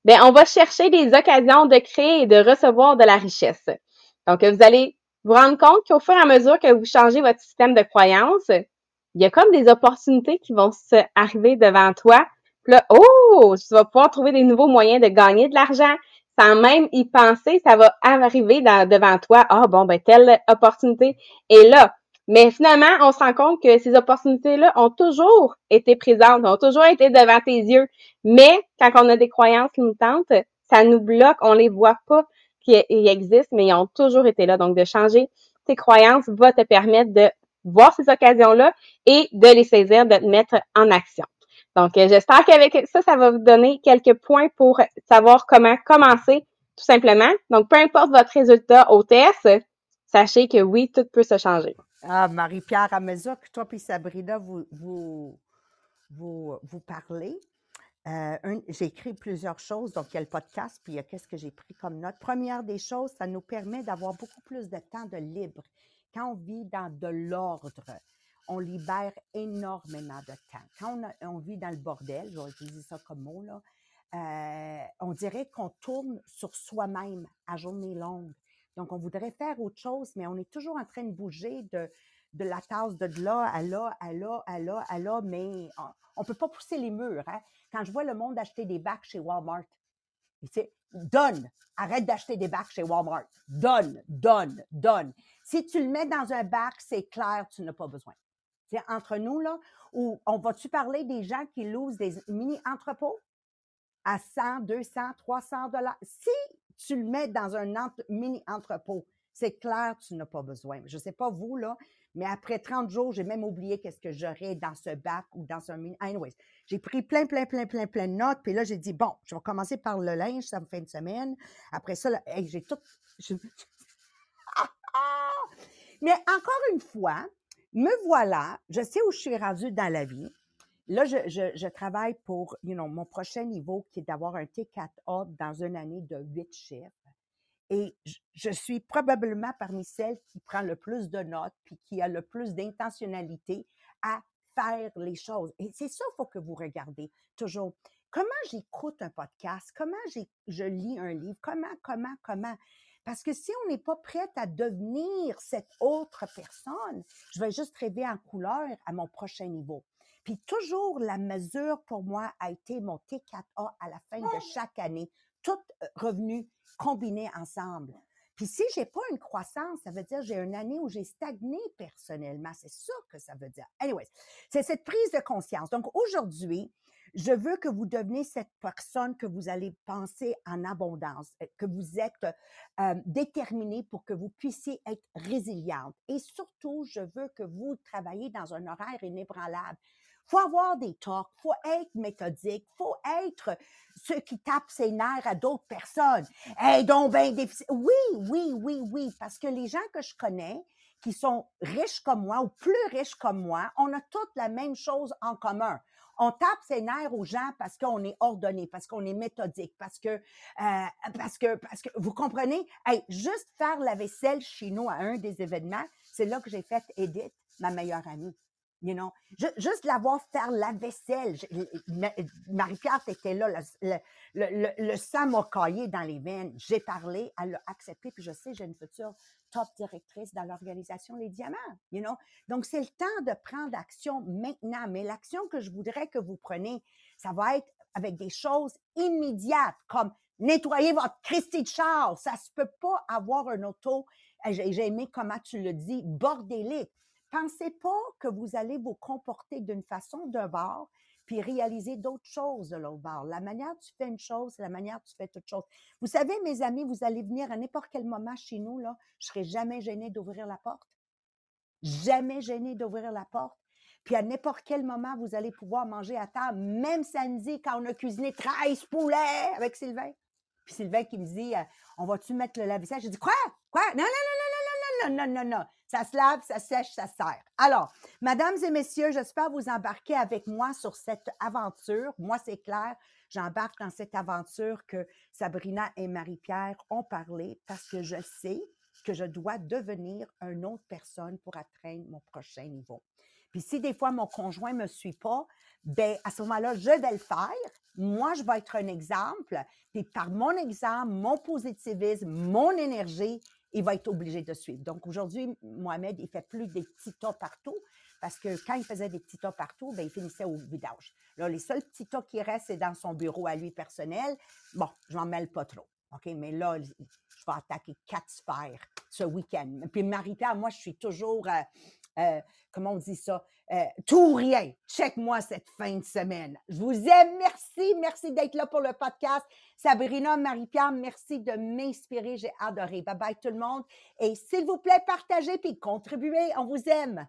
ben, 0.04 0.20
on 0.24 0.32
va 0.32 0.44
chercher 0.44 0.90
des 0.90 1.14
occasions 1.14 1.66
de 1.66 1.78
créer 1.78 2.22
et 2.22 2.26
de 2.26 2.36
recevoir 2.36 2.96
de 2.96 3.04
la 3.04 3.18
richesse. 3.18 3.68
Donc, 4.26 4.42
vous 4.42 4.62
allez 4.64 4.96
vous 5.22 5.34
rendre 5.34 5.58
compte 5.58 5.86
qu'au 5.86 6.00
fur 6.00 6.14
et 6.14 6.20
à 6.20 6.26
mesure 6.26 6.58
que 6.58 6.72
vous 6.72 6.84
changez 6.84 7.20
votre 7.20 7.40
système 7.40 7.74
de 7.74 7.82
croyance, 7.82 8.48
il 8.48 9.22
y 9.22 9.24
a 9.24 9.30
comme 9.30 9.50
des 9.52 9.68
opportunités 9.68 10.38
qui 10.38 10.52
vont 10.52 10.72
se 10.72 10.96
arriver 11.14 11.54
devant 11.54 11.92
toi 11.92 12.26
là, 12.68 12.84
oh, 12.90 13.54
tu 13.56 13.74
vas 13.74 13.84
pouvoir 13.84 14.10
trouver 14.10 14.32
des 14.32 14.44
nouveaux 14.44 14.68
moyens 14.68 15.00
de 15.00 15.08
gagner 15.08 15.48
de 15.48 15.54
l'argent. 15.54 15.94
Sans 16.38 16.54
même 16.54 16.88
y 16.92 17.06
penser, 17.06 17.62
ça 17.64 17.76
va 17.76 17.94
arriver 18.02 18.60
devant 18.60 19.18
toi. 19.18 19.46
Ah, 19.48 19.66
bon, 19.68 19.86
ben, 19.86 19.98
telle 19.98 20.38
opportunité 20.48 21.16
est 21.48 21.68
là. 21.68 21.94
Mais 22.28 22.50
finalement, 22.50 22.86
on 23.00 23.12
se 23.12 23.20
rend 23.20 23.32
compte 23.32 23.62
que 23.62 23.78
ces 23.78 23.94
opportunités-là 23.94 24.72
ont 24.76 24.90
toujours 24.90 25.54
été 25.70 25.96
présentes, 25.96 26.44
ont 26.44 26.56
toujours 26.56 26.84
été 26.84 27.08
devant 27.08 27.40
tes 27.40 27.58
yeux. 27.58 27.86
Mais 28.24 28.60
quand 28.78 28.90
on 28.96 29.08
a 29.08 29.16
des 29.16 29.28
croyances 29.28 29.70
limitantes, 29.78 30.32
ça 30.68 30.84
nous 30.84 31.00
bloque, 31.00 31.36
on 31.40 31.52
les 31.54 31.68
voit 31.68 31.96
pas 32.06 32.24
qu'ils 32.64 33.08
existent, 33.08 33.56
mais 33.56 33.66
ils 33.66 33.74
ont 33.74 33.88
toujours 33.94 34.26
été 34.26 34.44
là. 34.44 34.58
Donc, 34.58 34.76
de 34.76 34.84
changer 34.84 35.28
tes 35.66 35.76
croyances 35.76 36.28
va 36.28 36.52
te 36.52 36.62
permettre 36.62 37.12
de 37.12 37.30
voir 37.64 37.94
ces 37.94 38.08
occasions-là 38.08 38.72
et 39.06 39.28
de 39.32 39.48
les 39.48 39.64
saisir, 39.64 40.06
de 40.06 40.16
te 40.16 40.24
mettre 40.24 40.56
en 40.74 40.90
action. 40.90 41.24
Donc, 41.76 41.96
euh, 41.98 42.08
j'espère 42.08 42.44
qu'avec 42.46 42.88
ça, 42.88 43.02
ça 43.02 43.16
va 43.16 43.30
vous 43.30 43.38
donner 43.38 43.80
quelques 43.82 44.14
points 44.14 44.48
pour 44.56 44.80
savoir 45.06 45.44
comment 45.46 45.76
commencer, 45.84 46.46
tout 46.74 46.84
simplement. 46.84 47.30
Donc, 47.50 47.68
peu 47.68 47.76
importe 47.76 48.10
votre 48.10 48.30
résultat 48.32 48.90
au 48.90 49.02
test, 49.02 49.46
sachez 50.06 50.48
que 50.48 50.62
oui, 50.62 50.90
tout 50.90 51.04
peut 51.04 51.22
se 51.22 51.36
changer. 51.36 51.76
Ah, 52.02 52.28
Marie-Pierre, 52.28 52.88
à 52.92 53.00
mesure 53.00 53.38
que 53.38 53.50
toi 53.50 53.66
et 53.70 53.78
Sabrina, 53.78 54.38
vous, 54.38 54.64
vous, 54.72 55.38
vous, 56.10 56.58
vous 56.62 56.80
parlez, 56.80 57.38
euh, 58.06 58.36
j'ai 58.68 58.86
écrit 58.86 59.12
plusieurs 59.12 59.58
choses, 59.58 59.92
donc 59.92 60.06
il 60.12 60.14
y 60.14 60.18
a 60.18 60.20
le 60.20 60.26
podcast, 60.26 60.80
puis 60.82 60.94
il 60.94 60.96
y 60.96 60.98
a 60.98 61.02
qu'est-ce 61.02 61.26
que 61.28 61.36
j'ai 61.36 61.50
pris 61.50 61.74
comme 61.74 61.98
note. 61.98 62.14
Première 62.20 62.62
des 62.62 62.78
choses, 62.78 63.10
ça 63.18 63.26
nous 63.26 63.40
permet 63.40 63.82
d'avoir 63.82 64.14
beaucoup 64.14 64.40
plus 64.42 64.70
de 64.70 64.78
temps 64.78 65.06
de 65.06 65.16
libre 65.18 65.62
quand 66.14 66.30
on 66.30 66.34
vit 66.34 66.64
dans 66.64 66.88
de 66.88 67.08
l'ordre 67.08 67.70
on 68.48 68.58
libère 68.58 69.12
énormément 69.34 70.20
de 70.20 70.34
temps. 70.50 70.64
Quand 70.78 71.00
on, 71.22 71.38
vit 71.38 71.56
dans 71.56 71.70
le 71.70 71.76
bordel, 71.76 72.30
je 72.32 72.40
vais 72.40 72.50
utiliser 72.50 72.82
ça 72.82 72.98
comme 73.06 73.22
mot, 73.22 73.42
là, 73.42 73.62
euh, 74.14 74.84
on 75.00 75.12
dirait 75.12 75.48
qu'on 75.50 75.70
tourne 75.80 76.20
sur 76.26 76.54
soi-même 76.54 77.26
à 77.46 77.56
journée 77.56 77.94
longue. 77.94 78.32
Donc, 78.76 78.92
on 78.92 78.98
voudrait 78.98 79.32
faire 79.32 79.60
autre 79.60 79.78
chose, 79.78 80.12
mais 80.16 80.26
on 80.26 80.36
est 80.36 80.50
toujours 80.50 80.76
en 80.76 80.84
train 80.84 81.02
de 81.02 81.12
bouger 81.12 81.62
de, 81.72 81.90
de 82.34 82.44
la 82.44 82.60
tasse 82.60 82.96
de 82.96 83.22
là 83.22 83.46
à 83.52 83.62
là, 83.62 83.96
à 84.00 84.12
là, 84.12 84.42
à 84.46 84.58
là, 84.58 84.84
à 84.88 84.98
là, 84.98 85.20
mais 85.22 85.68
on 86.14 86.20
ne 86.20 86.26
peut 86.26 86.34
pas 86.34 86.48
pousser 86.48 86.76
les 86.76 86.90
murs. 86.90 87.24
Hein. 87.26 87.40
Quand 87.72 87.84
je 87.84 87.92
vois 87.92 88.04
le 88.04 88.14
monde 88.14 88.38
acheter 88.38 88.64
des 88.64 88.78
bacs 88.78 89.04
chez 89.04 89.18
Walmart, 89.18 89.64
c'est 90.52 90.72
donne, 90.92 91.50
arrête 91.76 92.04
d'acheter 92.04 92.36
des 92.36 92.48
bacs 92.48 92.70
chez 92.70 92.82
Walmart. 92.82 93.24
Donne, 93.48 94.02
donne, 94.08 94.62
donne. 94.70 95.12
Si 95.44 95.66
tu 95.66 95.82
le 95.82 95.88
mets 95.88 96.06
dans 96.06 96.32
un 96.32 96.44
bac, 96.44 96.74
c'est 96.78 97.04
clair, 97.04 97.46
tu 97.50 97.62
n'as 97.62 97.72
pas 97.72 97.88
besoin 97.88 98.14
entre 98.88 99.16
nous, 99.16 99.40
là, 99.40 99.58
où 99.92 100.20
on 100.26 100.38
va-tu 100.38 100.68
parler 100.68 101.04
des 101.04 101.22
gens 101.22 101.44
qui 101.46 101.64
louent 101.64 101.92
des 101.96 102.14
mini-entrepôts 102.28 103.18
à 104.04 104.18
100, 104.18 104.60
200, 104.60 105.00
300 105.18 105.68
dollars? 105.68 105.96
Si 106.02 106.30
tu 106.76 106.96
le 106.96 107.04
mets 107.04 107.28
dans 107.28 107.56
un 107.56 107.72
mini-entrepôt, 108.08 109.06
c'est 109.32 109.58
clair, 109.58 109.96
tu 109.98 110.14
n'as 110.14 110.26
pas 110.26 110.42
besoin. 110.42 110.80
Je 110.86 110.96
ne 110.96 111.00
sais 111.00 111.12
pas 111.12 111.30
vous, 111.30 111.56
là, 111.56 111.76
mais 112.16 112.24
après 112.24 112.58
30 112.58 112.88
jours, 112.88 113.12
j'ai 113.12 113.24
même 113.24 113.44
oublié 113.44 113.78
qu'est-ce 113.78 114.00
que 114.00 114.10
j'aurais 114.10 114.54
dans 114.54 114.74
ce 114.74 114.94
bac 114.94 115.26
ou 115.34 115.44
dans 115.44 115.70
un 115.70 115.76
mini. 115.76 115.96
Anyways, 116.00 116.34
j'ai 116.64 116.78
pris 116.78 117.02
plein, 117.02 117.26
plein, 117.26 117.44
plein, 117.44 117.66
plein, 117.66 117.86
plein 117.86 118.08
de 118.08 118.14
notes. 118.14 118.38
Puis 118.42 118.54
là, 118.54 118.64
j'ai 118.64 118.78
dit, 118.78 118.94
bon, 118.94 119.12
je 119.24 119.34
vais 119.34 119.40
commencer 119.42 119.76
par 119.76 119.98
le 119.98 120.14
linge, 120.14 120.44
ça 120.44 120.58
me 120.58 120.64
fait 120.64 120.78
une 120.78 120.86
semaine. 120.86 121.36
Après 121.72 121.94
ça, 121.94 122.08
j'ai 122.44 122.64
tout. 122.64 122.78
mais 126.00 126.12
encore 126.12 126.62
une 126.72 126.80
fois, 126.80 127.26
me 127.76 128.06
voilà, 128.06 128.58
je 128.70 128.80
sais 128.80 129.00
où 129.06 129.12
je 129.12 129.18
suis 129.18 129.36
rendue 129.36 129.70
dans 129.70 129.92
la 129.92 130.04
vie. 130.04 130.28
Là, 130.88 131.04
je, 131.04 131.68
travaille 131.68 132.14
pour 132.24 132.56
you 132.62 132.74
know, 132.74 132.86
mon 132.86 133.04
prochain 133.04 133.44
niveau 133.44 133.86
qui 133.90 134.00
est 134.00 134.04
d'avoir 134.04 134.36
un 134.36 134.44
T4A 134.44 135.34
dans 135.36 135.52
une 135.52 135.76
année 135.76 136.00
de 136.00 136.16
huit 136.16 136.52
chiffres. 136.54 136.90
Et 137.68 137.96
je, 138.34 138.50
suis 138.50 138.78
probablement 138.80 139.52
parmi 139.58 139.84
celles 139.84 140.18
qui 140.28 140.38
prend 140.40 140.62
le 140.62 140.76
plus 140.76 141.10
de 141.10 141.18
notes 141.18 141.54
puis 141.64 141.76
qui 141.84 142.00
a 142.00 142.06
le 142.06 142.22
plus 142.22 142.54
d'intentionnalité 142.54 143.66
à 144.02 144.20
faire 144.54 144.92
les 144.96 145.16
choses. 145.16 145.52
Et 145.58 145.70
c'est 145.74 145.88
ça 145.88 146.04
qu'il 146.04 146.16
faut 146.16 146.26
que 146.26 146.38
vous 146.38 146.54
regardez 146.54 147.10
toujours. 147.34 147.74
Comment 148.10 148.28
j'écoute 148.50 149.02
un 149.02 149.10
podcast? 149.10 149.72
Comment 149.76 149.96
je 150.46 150.64
lis 150.64 150.98
un 150.98 151.12
livre? 151.12 151.36
Comment, 151.42 151.74
comment, 151.82 152.14
comment? 152.22 152.56
Parce 153.06 153.22
que 153.22 153.32
si 153.32 153.52
on 153.62 153.70
n'est 153.70 153.78
pas 153.78 153.94
prête 153.94 154.32
à 154.34 154.46
devenir 154.46 155.40
cette 155.40 155.70
autre 155.78 156.24
personne, 156.34 157.04
je 157.32 157.38
vais 157.38 157.52
juste 157.52 157.76
rêver 157.78 158.04
en 158.04 158.18
couleur 158.18 158.68
à 158.84 158.92
mon 158.92 159.06
prochain 159.06 159.46
niveau. 159.46 159.84
Puis 160.24 160.38
toujours, 160.38 160.98
la 160.98 161.16
mesure 161.16 161.80
pour 161.84 162.02
moi 162.02 162.34
a 162.40 162.50
été 162.50 162.80
mon 162.80 162.96
T4A 163.08 163.76
à 163.78 163.88
la 163.88 164.00
fin 164.10 164.18
de 164.18 164.40
chaque 164.52 164.76
année, 164.80 165.08
tout 165.40 165.52
euh, 165.52 165.86
revenu 165.94 166.50
combiné 166.78 167.30
ensemble. 167.36 167.94
Puis 168.34 168.48
si 168.48 168.64
j'ai 168.74 168.86
pas 168.86 169.00
une 169.12 169.20
croissance, 169.20 169.78
ça 169.84 169.92
veut 169.92 170.02
dire 170.02 170.20
j'ai 170.22 170.34
une 170.34 170.56
année 170.56 170.80
où 170.80 170.88
j'ai 170.88 171.04
stagné 171.04 171.60
personnellement. 171.78 172.52
C'est 172.54 172.72
ça 172.72 172.92
que 173.08 173.20
ça 173.20 173.36
veut 173.36 173.50
dire. 173.50 173.66
Anyways, 173.78 174.10
c'est 174.50 174.64
cette 174.64 174.82
prise 174.82 175.12
de 175.12 175.20
conscience. 175.20 175.70
Donc 175.70 175.94
aujourd'hui, 175.94 176.72
je 177.16 177.32
veux 177.32 177.56
que 177.56 177.68
vous 177.68 177.86
deveniez 177.86 178.24
cette 178.24 178.50
personne 178.60 179.16
que 179.16 179.26
vous 179.26 179.48
allez 179.48 179.74
penser 179.86 180.34
en 180.46 180.64
abondance, 180.64 181.32
euh, 181.42 181.46
que 181.56 181.64
vous 181.64 181.98
êtes 181.98 182.12
euh, 182.78 182.94
déterminé 183.06 183.82
pour 183.84 184.04
que 184.04 184.12
vous 184.12 184.28
puissiez 184.38 184.80
être 184.86 185.02
résiliente. 185.14 185.94
Et 186.08 186.18
surtout, 186.18 186.84
je 186.84 187.00
veux 187.00 187.28
que 187.34 187.42
vous 187.42 187.76
travaillez 187.90 188.28
dans 188.28 188.52
un 188.52 188.66
horaire 188.66 189.02
inébranlable. 189.02 189.78
faut 190.26 190.38
avoir 190.38 190.76
des 190.76 190.94
torques, 190.94 191.32
faut 191.36 191.54
être 191.64 191.94
méthodique, 191.94 192.66
faut 192.76 192.96
être 193.24 193.56
ceux 193.96 194.20
qui 194.20 194.38
tapent 194.40 194.70
ses 194.70 194.92
nerfs 194.92 195.26
à 195.26 195.34
d'autres 195.34 195.66
personnes. 195.68 196.26
Hey, 196.58 196.84
donc 196.84 197.12
ben 197.12 197.34
Oui, 197.70 197.92
oui, 198.14 198.52
oui, 198.56 198.80
oui, 198.90 199.10
parce 199.18 199.38
que 199.38 199.46
les 199.46 199.68
gens 199.68 199.78
que 199.94 200.02
je 200.02 200.14
connais, 200.16 200.62
qui 201.00 201.12
sont 201.12 201.46
riches 201.62 202.00
comme 202.00 202.24
moi 202.24 202.40
ou 202.40 202.48
plus 202.48 202.74
riches 202.90 203.14
comme 203.14 203.40
moi, 203.40 203.70
on 203.78 203.92
a 203.92 204.00
toutes 204.10 204.34
la 204.34 204.48
même 204.48 204.74
chose 204.74 205.14
en 205.22 205.36
commun 205.36 205.80
on 206.18 206.30
tape 206.32 206.58
ses 206.66 206.80
nerfs 206.82 207.14
aux 207.14 207.24
gens 207.24 207.50
parce 207.58 207.76
qu'on 207.76 208.02
est 208.04 208.16
ordonné, 208.20 208.66
parce 208.66 208.86
qu'on 208.86 209.04
est 209.04 209.14
méthodique, 209.14 209.74
parce 209.78 209.98
que, 209.98 210.08
euh, 210.08 210.86
parce 211.14 211.38
que, 211.38 211.56
parce 211.56 211.82
que, 211.82 211.88
vous 211.96 212.12
comprenez? 212.12 212.66
Hey, 212.86 213.02
juste 213.08 213.48
faire 213.58 213.78
la 213.80 213.94
vaisselle 213.94 214.40
chez 214.40 214.70
nous 214.70 214.88
à 214.88 214.94
un 214.94 215.16
des 215.16 215.42
événements, 215.42 215.84
c'est 216.04 216.26
là 216.26 216.40
que 216.40 216.50
j'ai 216.50 216.62
fait 216.62 216.84
Edith, 216.96 217.34
ma 217.60 217.70
meilleure 217.70 218.06
amie. 218.08 218.34
You 218.82 218.94
know? 218.94 219.12
Juste 219.56 219.84
la 219.84 219.98
voir 219.98 220.20
faire 220.32 220.50
la 220.50 220.72
vaisselle. 220.72 221.36
Marie-Pierre, 222.48 223.00
était 223.06 223.34
là, 223.34 223.48
le, 223.82 223.96
le, 224.34 224.68
le, 224.78 224.96
sang 224.96 225.26
m'a 225.26 225.48
caillé 225.50 225.88
dans 225.88 226.02
les 226.02 226.18
veines. 226.18 226.52
J'ai 226.56 226.80
parlé, 226.80 227.32
elle 227.42 227.52
l'a 227.52 227.62
accepté, 227.66 228.12
puis 228.12 228.22
je 228.22 228.32
sais, 228.32 228.52
j'ai 228.54 228.64
une 228.64 228.74
future 228.74 229.14
top 229.50 229.68
directrice 229.76 230.34
dans 230.34 230.44
l'organisation 230.44 231.16
Les 231.16 231.30
Diamants. 231.30 231.56
You 231.92 232.02
know? 232.02 232.14
Donc, 232.48 232.64
c'est 232.64 232.80
le 232.80 232.86
temps 232.86 233.22
de 233.22 233.32
prendre 233.44 233.76
action 233.78 234.20
maintenant. 234.20 234.86
Mais 234.88 235.02
l'action 235.02 235.46
que 235.48 235.60
je 235.60 235.70
voudrais 235.70 236.08
que 236.08 236.18
vous 236.18 236.36
preniez, 236.36 236.82
ça 237.16 237.32
va 237.32 237.56
être 237.56 237.68
avec 237.94 238.16
des 238.16 238.28
choses 238.28 238.74
immédiates, 238.94 239.76
comme 239.86 240.12
nettoyer 240.38 240.92
votre 240.92 241.18
Christie 241.22 241.62
de 241.62 241.68
char. 241.68 242.18
Ça 242.18 242.36
se 242.36 242.50
peut 242.54 242.70
pas 242.80 243.04
avoir 243.08 243.48
un 243.48 243.62
auto, 243.62 244.06
j'ai 244.50 244.86
aimé 244.86 245.08
comment 245.12 245.38
tu 245.38 245.60
le 245.62 245.72
dis, 245.72 246.02
bordélique. 246.04 246.90
Pensez 247.30 247.70
pas 247.70 248.00
que 248.18 248.28
vous 248.28 248.54
allez 248.54 248.78
vous 248.78 248.94
comporter 248.94 249.60
d'une 249.60 249.82
façon 249.82 250.26
d'un 250.26 250.48
bord, 250.48 250.90
puis 251.26 251.40
réaliser 251.40 251.96
d'autres 251.96 252.24
choses 252.24 252.70
de 252.70 252.76
l'autre 252.76 253.02
bord. 253.02 253.24
La 253.24 253.40
manière 253.40 253.72
dont 253.72 253.80
tu 253.80 253.92
fais 253.98 254.06
une 254.06 254.18
chose, 254.18 254.54
c'est 254.56 254.62
la 254.62 254.68
manière 254.68 254.96
dont 254.96 255.04
tu 255.04 255.16
fais 255.16 255.28
toute 255.28 255.46
chose. 255.48 255.64
Vous 256.00 256.06
savez, 256.06 256.34
mes 256.44 256.62
amis, 256.62 256.84
vous 256.84 257.02
allez 257.02 257.22
venir 257.22 257.50
à 257.50 257.56
n'importe 257.56 257.88
quel 257.92 258.04
moment 258.04 258.36
chez 258.36 258.58
nous, 258.58 258.78
là, 258.78 258.96
je 259.18 259.26
serai 259.26 259.44
jamais 259.44 259.80
gênée 259.80 260.10
d'ouvrir 260.10 260.46
la 260.46 260.58
porte. 260.58 260.88
Jamais 261.82 262.40
gênée 262.40 262.74
d'ouvrir 262.76 263.10
la 263.12 263.24
porte. 263.26 263.58
Puis 264.04 264.14
à 264.14 264.22
n'importe 264.22 264.62
quel 264.64 264.84
moment, 264.84 265.16
vous 265.18 265.34
allez 265.34 265.50
pouvoir 265.50 265.84
manger 265.84 266.16
à 266.16 266.28
table, 266.28 266.58
même 266.58 267.02
samedi, 267.02 267.60
quand 267.60 267.82
on 267.82 267.86
a 267.86 267.92
cuisiné 267.92 268.32
13 268.32 268.84
poulets 268.84 269.52
avec 269.56 269.74
Sylvain. 269.74 270.12
Puis 270.64 270.74
Sylvain 270.74 271.04
qui 271.04 271.18
me 271.18 271.24
dit 271.24 271.54
euh, 271.54 271.62
On 271.98 272.06
va-tu 272.06 272.32
mettre 272.32 272.60
le 272.60 272.66
lave-vaisselle 272.66 273.00
J'ai 273.00 273.08
dit 273.08 273.18
Quoi? 273.18 273.32
Quoi? 273.70 273.82
Non, 273.96 274.04
non, 274.04 274.04
non, 274.04 274.35
non, 275.08 275.26
non, 275.26 275.44
non, 275.44 275.44
non. 275.44 275.64
Ça 275.88 276.04
se 276.04 276.16
lave, 276.16 276.40
ça 276.42 276.58
sèche, 276.58 276.90
ça 276.92 277.06
sert. 277.06 277.42
Alors, 277.58 277.92
mesdames 278.20 278.56
et 278.64 278.70
messieurs, 278.70 279.12
j'espère 279.12 279.50
vous 279.50 279.68
embarquer 279.68 280.14
avec 280.14 280.46
moi 280.48 280.72
sur 280.72 280.96
cette 280.96 281.28
aventure. 281.38 282.12
Moi, 282.18 282.38
c'est 282.44 282.56
clair, 282.56 282.96
j'embarque 283.28 283.78
dans 283.78 283.90
cette 283.90 284.14
aventure 284.14 284.84
que 284.86 285.06
Sabrina 285.30 285.90
et 285.96 286.08
Marie-Pierre 286.08 286.76
ont 286.90 287.04
parlé 287.04 287.60
parce 287.66 287.88
que 287.88 288.02
je 288.02 288.20
sais 288.20 288.60
que 289.06 289.12
je 289.12 289.24
dois 289.24 289.58
devenir 289.58 290.26
une 290.42 290.64
autre 290.64 290.82
personne 290.88 291.38
pour 291.38 291.56
atteindre 291.56 292.04
mon 292.08 292.20
prochain 292.20 292.64
niveau. 292.64 293.02
Puis 293.52 293.60
si 293.62 293.80
des 293.80 293.94
fois 293.94 294.10
mon 294.10 294.26
conjoint 294.26 294.72
ne 294.72 294.82
me 294.82 294.86
suit 294.86 295.12
pas, 295.12 295.46
ben 295.84 296.16
à 296.24 296.30
ce 296.30 296.42
moment-là, 296.42 296.74
je 296.74 296.90
vais 296.90 297.12
le 297.12 297.18
faire. 297.18 297.48
Moi, 297.96 298.34
je 298.34 298.42
vais 298.42 298.58
être 298.58 298.76
un 298.76 298.88
exemple. 298.88 299.56
Puis 299.92 300.02
par 300.02 300.28
mon 300.28 300.50
exemple, 300.50 301.12
mon 301.12 301.38
positivisme, 301.38 302.28
mon 302.28 302.72
énergie, 302.72 303.40
il 303.76 303.84
va 303.84 303.94
être 303.94 304.08
obligé 304.08 304.40
de 304.40 304.54
suivre. 304.54 304.82
Donc 304.82 305.06
aujourd'hui, 305.06 305.54
Mohamed, 305.62 306.18
il 306.18 306.28
fait 306.28 306.48
plus 306.48 306.66
des 306.66 306.82
petits 306.82 307.12
tas 307.12 307.34
partout 307.34 307.76
parce 308.22 308.38
que 308.38 308.56
quand 308.66 308.74
il 308.74 308.84
faisait 308.84 309.10
des 309.10 309.20
petits 309.20 309.36
tas 309.36 309.52
partout, 309.52 309.92
ben, 309.92 310.02
il 310.02 310.10
finissait 310.10 310.44
au 310.44 310.56
vidange. 310.56 311.12
Là, 311.36 311.46
les 311.50 311.58
seuls 311.58 311.82
petits 311.82 312.06
tas 312.06 312.22
qui 312.22 312.40
restent, 312.40 312.68
c'est 312.68 312.78
dans 312.78 312.94
son 312.94 313.12
bureau 313.12 313.46
à 313.46 313.54
lui 313.54 313.70
personnel. 313.70 314.34
Bon, 314.74 314.88
je 315.10 315.16
m'en 315.16 315.26
mêle 315.26 315.52
pas 315.52 315.66
trop. 315.66 315.86
OK, 316.12 316.24
mais 316.34 316.52
là, 316.52 316.78
je 316.80 316.88
vais 316.88 317.52
attaquer 317.54 317.98
quatre 318.06 318.30
sphères 318.30 318.80
ce 319.10 319.24
week-end. 319.24 319.80
Puis 319.92 320.02
Marie-Pierre, 320.02 320.56
moi, 320.56 320.70
je 320.70 320.78
suis 320.78 320.96
toujours, 320.96 321.46
euh, 321.46 321.60
euh, 322.18 322.40
comment 322.72 322.92
on 322.92 322.96
dit 322.96 323.16
ça, 323.16 323.44
euh, 323.72 323.84
tout 324.06 324.32
ou 324.32 324.34
rien. 324.34 324.72
Check-moi 324.86 325.40
cette 325.40 325.68
fin 325.76 325.96
de 325.96 326.04
semaine. 326.04 326.56
Je 326.68 326.78
vous 326.78 326.92
aime. 326.92 327.38
Merci. 327.38 327.94
Merci 328.00 328.32
d'être 328.32 328.54
là 328.54 328.66
pour 328.66 328.80
le 328.80 328.92
podcast. 328.92 329.44
Sabrina, 329.76 330.36
Marie-Pierre, 330.36 330.92
merci 330.92 331.40
de 331.40 331.52
m'inspirer. 331.52 332.36
J'ai 332.36 332.52
adoré. 332.60 333.02
Bye 333.02 333.16
bye 333.16 333.36
tout 333.42 333.48
le 333.48 333.58
monde. 333.58 333.82
Et 334.20 334.34
s'il 334.34 334.66
vous 334.66 334.78
plaît, 334.78 335.02
partagez 335.06 335.58
puis 335.58 335.78
contribuez. 335.78 336.50
On 336.56 336.66
vous 336.66 336.88
aime. 336.88 337.26